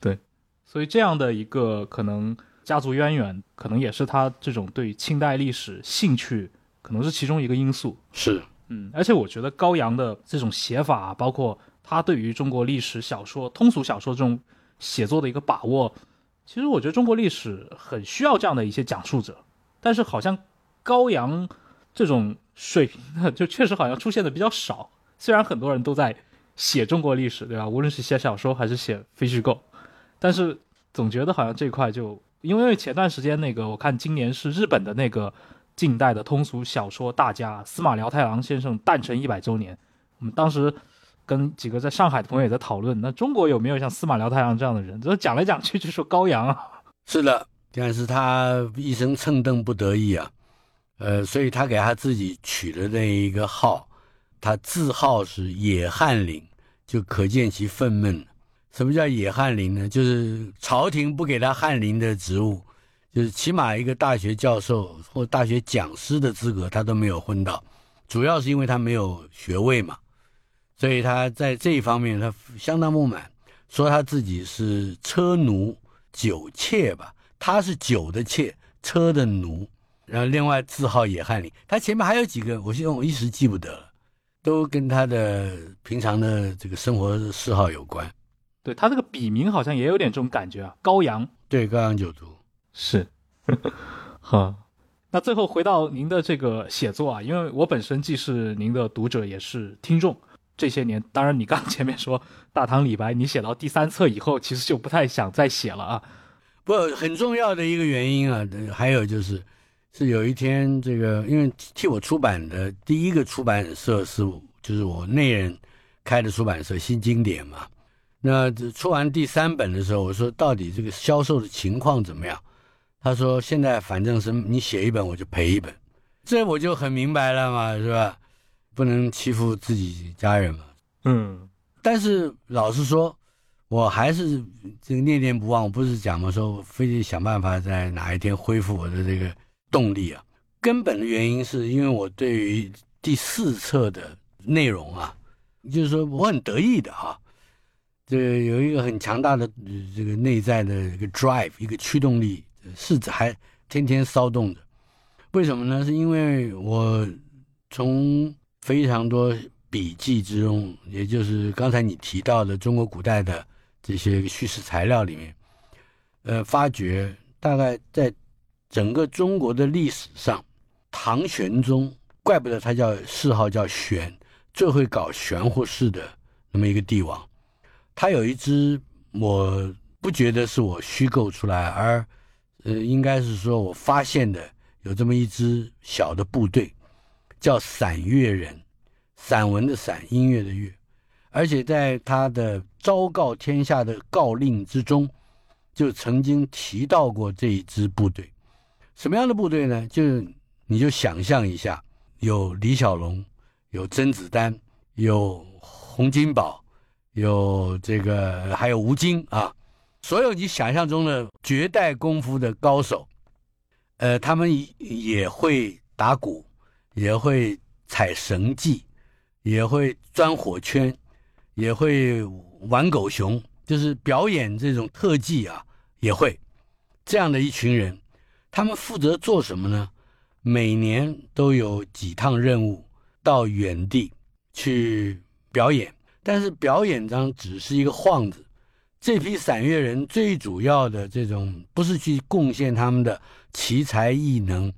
[0.00, 0.18] 对。
[0.64, 6.50] 所以这样的一个可能家族渊源，可能也是他这种对清代历史兴趣，
[6.82, 7.96] 可能是其中一个因素。
[8.12, 14.38] 是，嗯，而且我觉得高阳的这种写法，包括他对于中国历史小说、通俗小说这种
[14.80, 15.94] 写作的一个把握，
[16.44, 19.44] 其实我觉得中国历史很需要这样的一些讲述者。
[19.80, 20.36] 但是好像
[20.88, 21.46] 高阳
[21.92, 24.88] 这种水平的， 就确实好像出现的比较少。
[25.18, 26.16] 虽然很多人都在
[26.56, 27.68] 写中国历史，对吧？
[27.68, 29.60] 无论是写小说还是写非虚构。
[30.18, 30.58] 但是
[30.94, 35.30] 总觉得好像这块就，因为前段时间那个，我看今年是日本的那个
[35.76, 39.76] 近代的通俗小说大家司马辽太郎先生诞辰一百周年，
[40.18, 40.72] 我们当时
[41.26, 44.98] 跟几个在上海的朋友也在讨论，那中国有没有像司马辽太郎这样的人？
[45.00, 46.56] 就讲来讲去就说高阳啊，
[47.06, 50.28] 是的，但是他一生蹭蹬不得意啊，
[50.98, 53.88] 呃，所以他给他自己取的那一个号，
[54.40, 56.42] 他字号是野翰林，
[56.86, 58.24] 就可见其愤懑。
[58.72, 59.88] 什么叫野翰林呢？
[59.88, 62.60] 就是朝廷不给他翰林的职务，
[63.12, 67.62] 就是起码一个大学教授或大学讲师的资格他都没有混到，
[68.06, 69.98] 主要是因为他没有学位嘛，
[70.76, 73.28] 所以他在这一方面他相当不满，
[73.68, 75.76] 说他自己是车奴
[76.12, 79.68] 酒妾吧，他是酒的妾，车的奴，
[80.08, 83.90] 然后另外字号野翰林，他前面还有几个，我现在我一时记不得了，
[84.42, 88.10] 都跟他的平常的这个生活嗜好有关。
[88.62, 92.26] 对他这个笔名好像也有点这种感觉啊，高阳对，高阳九族。
[92.72, 93.06] 是，
[94.20, 94.54] 哈。
[95.10, 100.14] 那最后回到您的这个写作啊，因为我本身既是您的读者，也是听众。
[100.54, 102.18] 这些年，当然你刚前面说
[102.52, 106.02] 《大唐李白》，你写到第三册以后，其实就不太想再写了啊。
[106.64, 109.42] 不，很重要的一个原因啊，还有就是，
[109.98, 114.22] 是有一天这个，因为替我出版的第一个出版社是
[114.62, 115.58] 就是我内人
[116.04, 117.66] 开的出版社新经典嘛。
[118.20, 122.40] 那出完第三本的时候，我说到底这个销售的情况怎么样？
[123.00, 125.74] 他说现在反正是你写一本我就赔一本，
[126.24, 128.16] 这我就很明白了嘛，是吧？
[128.76, 130.60] 不能欺负自己家人嘛。
[131.06, 131.48] 嗯，
[131.82, 133.16] 但是老实说，
[133.66, 134.40] 我还是
[134.80, 135.64] 这个念念不忘。
[135.64, 139.28] 我不是讲嘛，说非得想办法在哪一天恢复我的这个
[139.70, 140.24] 动力啊。
[140.60, 145.16] 根本的原因是因为我对于第四册的内容啊，
[145.72, 147.18] 就是说我很得意的哈。
[148.06, 149.48] 这有一个很强大的
[149.94, 152.42] 这个内在的一个 drive，一个驱动力
[152.74, 153.36] 是还
[153.68, 154.60] 天天骚动的。
[155.32, 155.84] 为什么呢？
[155.84, 157.06] 是因为我
[157.70, 159.36] 从非常多
[159.68, 163.46] 笔记之中，也就是刚才你提到的中国古代的
[163.82, 165.34] 这些叙事材料里面，
[166.22, 168.10] 呃，发觉大概在
[168.68, 170.44] 整个中国的历史上，
[170.90, 171.92] 唐玄宗，
[172.22, 174.14] 怪不得他叫谥号叫玄，
[174.52, 176.06] 最会搞玄乎事的
[176.50, 177.26] 那么一个帝王。
[177.94, 178.80] 他有一支，
[179.12, 182.06] 我不觉得是我虚构出来，而，
[182.64, 184.46] 呃，应该是说我发现的
[184.82, 186.72] 有这么一支小的部队，
[187.40, 188.60] 叫散乐人，
[189.16, 190.72] 散文的散，音乐的乐，
[191.30, 195.08] 而且在他的昭告天下的告令之中，
[195.74, 198.30] 就曾经提到过这一支部队，
[198.98, 199.86] 什么样的部队呢？
[199.86, 200.02] 就
[200.66, 201.80] 你就想象一下，
[202.18, 203.24] 有李小龙，
[203.70, 204.52] 有甄子丹，
[204.96, 206.60] 有洪金宝。
[207.12, 209.54] 有这个，还有吴京啊，
[210.02, 213.06] 所有你想象中的绝代功夫的高手，
[213.98, 216.44] 呃，他们也会打鼓，
[216.94, 218.84] 也会踩绳记，
[219.42, 220.96] 也会钻火圈，
[221.54, 222.22] 也会
[222.62, 225.64] 玩狗熊，就是表演这种特技啊，
[226.00, 226.36] 也会。
[227.04, 227.98] 这样的一群人，
[228.50, 229.90] 他们负责做什么呢？
[230.40, 232.84] 每年都有几趟任务
[233.22, 234.12] 到远地
[234.52, 235.22] 去
[235.52, 235.92] 表演。
[236.22, 238.44] 但是表演上只是一个幌子，
[239.00, 243.18] 这批散乐人最主要的这种不是去贡献他们的
[243.52, 244.70] 奇才异能，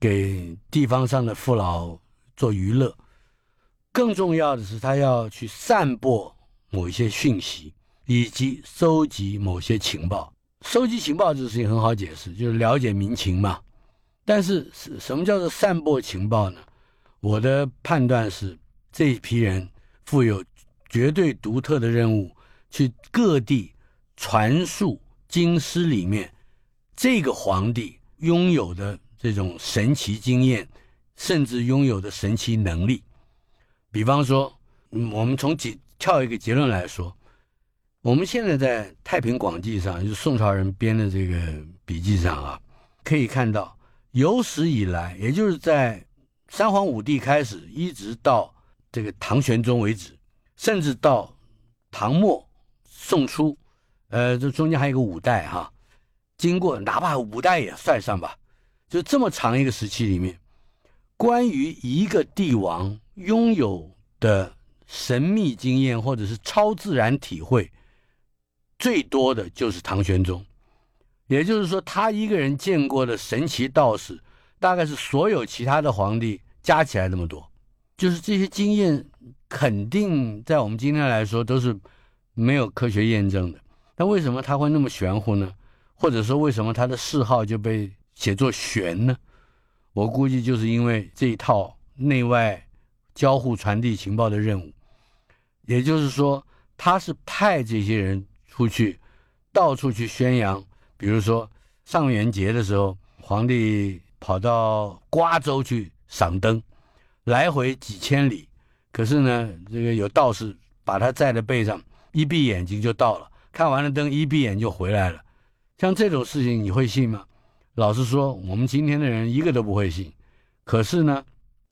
[0.00, 1.96] 给地方上的父老
[2.36, 2.96] 做娱乐，
[3.92, 6.34] 更重要的是他要去散播
[6.70, 7.72] 某一些讯息，
[8.06, 10.32] 以及收集某些情报。
[10.68, 13.60] 收集情报这个事情很好解释，就是了解民情嘛。
[14.24, 16.60] 但是是什么叫做散播情报呢？
[17.20, 18.58] 我的判断是
[18.90, 19.68] 这一批人
[20.04, 20.44] 富有。
[20.88, 22.30] 绝对独特的任务，
[22.70, 23.72] 去各地
[24.16, 26.32] 传述京师里面
[26.94, 30.66] 这个皇帝拥有的这种神奇经验，
[31.16, 33.02] 甚至拥有的神奇能力。
[33.90, 34.56] 比方说，
[34.90, 37.14] 我们从结跳一个结论来说，
[38.06, 41.36] 我们现在在《太平广记》上，就是宋朝人编的这个
[41.84, 42.60] 笔记上啊，
[43.02, 43.76] 可以看到
[44.12, 46.06] 有史以来，也就是在
[46.46, 48.54] 三皇五帝开始，一直到
[48.92, 50.16] 这个唐玄宗为止。
[50.54, 51.36] 甚至到
[51.90, 52.48] 唐末、
[52.88, 53.58] 宋初，
[54.10, 55.68] 呃，这中间还有个五代哈，
[56.38, 58.36] 经过哪怕五代也算上吧，
[58.88, 60.38] 就这么长一个时期里面，
[61.16, 64.54] 关于一个帝王拥有的
[64.86, 67.68] 神秘经验或者是超自然体会，
[68.78, 70.44] 最多的就是唐玄宗，
[71.26, 74.20] 也就是说，他一个人见过的神奇道士，
[74.58, 77.50] 大概是所有其他的皇帝加起来那么多，
[77.96, 79.04] 就是这些经验。
[79.48, 81.74] 肯定在我们今天来说都是
[82.34, 83.60] 没有科学验证的。
[83.96, 85.54] 那为什么他会那么玄乎呢？
[85.94, 89.16] 或者说为什么他的谥号就被写作玄呢？
[89.92, 92.60] 我估计就是因为这一套内外
[93.14, 94.72] 交互传递情报的任务。
[95.64, 96.44] 也就是说，
[96.76, 98.98] 他是派这些人出去，
[99.52, 100.64] 到处去宣扬。
[100.96, 101.48] 比如说
[101.84, 106.62] 上元节的时候，皇帝跑到瓜州去赏灯，
[107.24, 108.48] 来回几千里。
[108.90, 111.78] 可是呢，这个有道士把他载在背上，
[112.12, 115.20] 一闭眼睛就到了，看完了灯，一闭眼就回来了。
[115.76, 117.26] 像这种事情，你会信吗？
[117.74, 120.10] 老实说，我们今天的人一个都不会信。
[120.64, 121.22] 可是呢，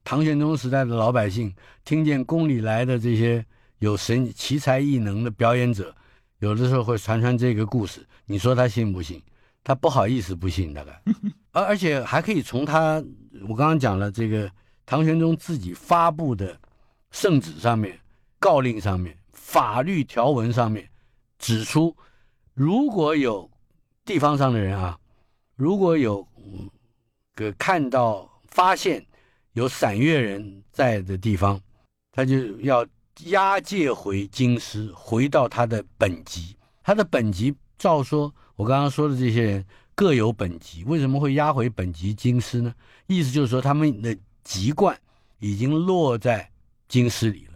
[0.05, 1.51] 唐玄宗时代的老百姓
[1.83, 3.43] 听见宫里来的这些
[3.79, 5.97] 有神奇才异能的表演者，
[6.39, 9.23] 有的时候会传传这个故事，你说他信不信？
[9.63, 11.03] 他不好意思不信，大概。
[11.53, 13.03] 而而且还可以从他，
[13.49, 14.51] 我刚刚讲了这个
[14.85, 16.59] 唐玄宗自己发布的
[17.11, 17.99] 圣旨上面、
[18.41, 20.89] 诏令上面、法律条文上面
[21.39, 21.97] 指出，
[22.53, 23.51] 如果有
[24.05, 24.99] 地方上的人啊。
[25.57, 26.27] 如果有
[27.37, 29.07] 个看到发现
[29.53, 31.61] 有散月人在的地方，
[32.11, 32.85] 他就要
[33.27, 36.57] 押解回京师，回到他的本籍。
[36.83, 39.65] 他的本籍照说，我刚刚说的这些人
[39.95, 42.75] 各有本籍，为什么会押回本籍京师呢？
[43.07, 44.99] 意思就是说，他们的籍贯
[45.39, 46.51] 已经落在
[46.89, 47.53] 京师里了。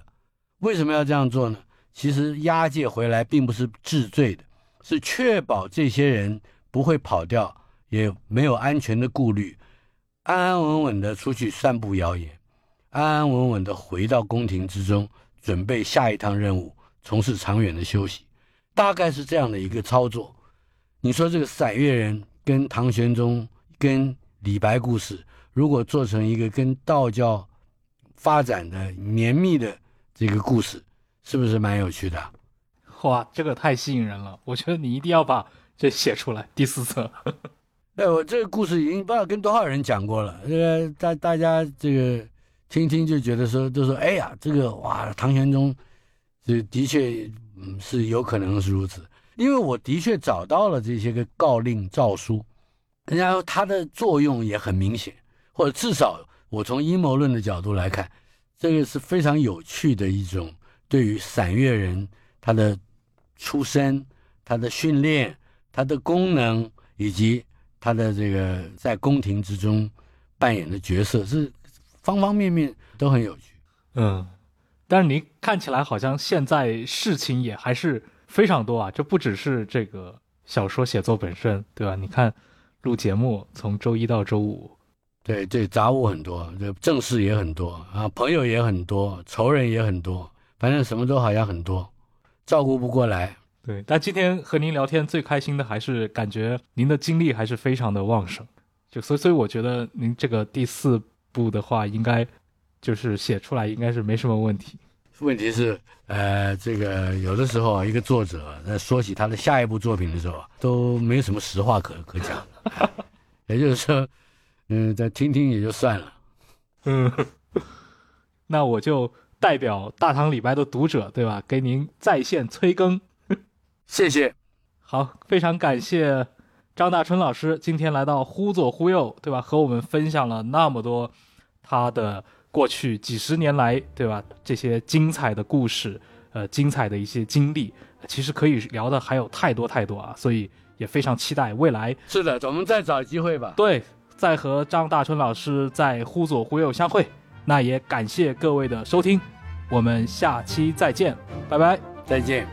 [0.61, 1.59] 为什么要这样做呢？
[1.93, 4.45] 其实押解回来并不是治罪的，
[4.83, 6.41] 是确保这些人
[6.71, 7.55] 不会跑掉。
[7.91, 9.57] 也没有安全的顾虑，
[10.25, 12.39] 安安稳稳的出去散布谣言，
[12.91, 15.09] 安安稳稳的回到宫廷之中，
[15.49, 16.71] 准备下一趟任务，
[17.03, 18.27] 从事长远的休息，
[18.75, 20.37] 大概是这样的一个操作。
[21.01, 23.49] 你说这个散月人跟唐玄宗、
[23.79, 27.49] 跟李白故事，如果做成一个跟道教
[28.15, 29.75] 发展的绵密的
[30.15, 30.85] 这个故事，
[31.23, 32.23] 是不是蛮有趣的？
[33.05, 34.39] 哇，这个太吸引人了！
[34.45, 35.47] 我觉得你一定要把
[35.79, 37.11] 这写出来，第四册。
[37.97, 40.39] 哎，我这个故事已经不知道跟多少人讲过了。
[40.47, 42.29] 这个大大家这个
[42.69, 45.75] 听听就觉得说，都说哎呀，这个哇，唐玄宗
[46.45, 49.05] 这的确嗯是有可能是如此，
[49.37, 52.45] 因为我的确找到了这些个诏令诏书，
[53.07, 55.15] 然后它的作用也很明显，
[55.53, 58.11] 或者至少我从阴谋论的角度来看，
[58.59, 60.53] 这个是非常有趣的一种
[60.89, 62.09] 对于散乐人
[62.41, 62.79] 他的
[63.37, 64.05] 出身、
[64.45, 65.37] 他的训练、
[65.73, 67.45] 他的功能以及。
[67.81, 69.89] 他的这个在宫廷之中
[70.37, 71.51] 扮演的角色是
[72.09, 73.53] 方方面面都很有趣，
[73.95, 74.27] 嗯，
[74.87, 81.95] 但是您看起来好像现在事情也还是非常多啊，这不只是这个小说写作本身，对吧？
[81.97, 82.33] 你看
[82.81, 84.71] 录节目从周一到周五，
[85.23, 91.93] 对对，杂物很多，这正事也很多啊，朋友也很多，仇人也很多，反正什么都好像很多，
[92.47, 93.37] 照顾不过来。
[93.67, 98.47] 对，但今天和您聊天最开心的还是感觉您的精力还是非常的旺盛，
[98.91, 100.99] 就所以所以我觉得您这个第四
[101.33, 102.27] 部的话，应该
[102.81, 104.79] 就是写出来应该是没什么问题。
[105.21, 105.77] 问题是，
[106.07, 112.47] 呃，这个有的时候啊，一个作者在说起他的下一部作品的时候，都没有什么实话可可讲，
[113.47, 114.07] 也就是说，
[114.69, 116.13] 嗯，再听听也就算了。
[116.85, 117.13] 嗯，
[118.47, 121.43] 那我就代表大唐李白的读者，对吧？
[121.49, 123.01] 给您在线催更。
[123.89, 124.33] 谢谢，
[124.81, 126.27] 好，非常感谢
[126.79, 129.41] 张大春老师今天来到忽左忽右，对吧？
[129.41, 131.11] 和我们分享了那么多
[131.61, 132.23] 他的
[132.53, 134.23] 过去几十年来，对吧？
[134.45, 136.01] 这些精彩的故事，
[136.33, 137.75] 呃，精彩的一些经历，
[138.07, 141.97] 其实可以聊的还有太多太多啊，所以也非常期待未来。
[142.07, 143.53] 是的，咱们再找机会吧。
[143.57, 143.83] 对，
[144.17, 147.05] 再和张大春老师在忽左忽右相会。
[147.45, 149.21] 那也感谢各位的收听，
[149.69, 151.17] 我们下期再见，
[151.49, 151.77] 拜拜，
[152.07, 152.47] 再见。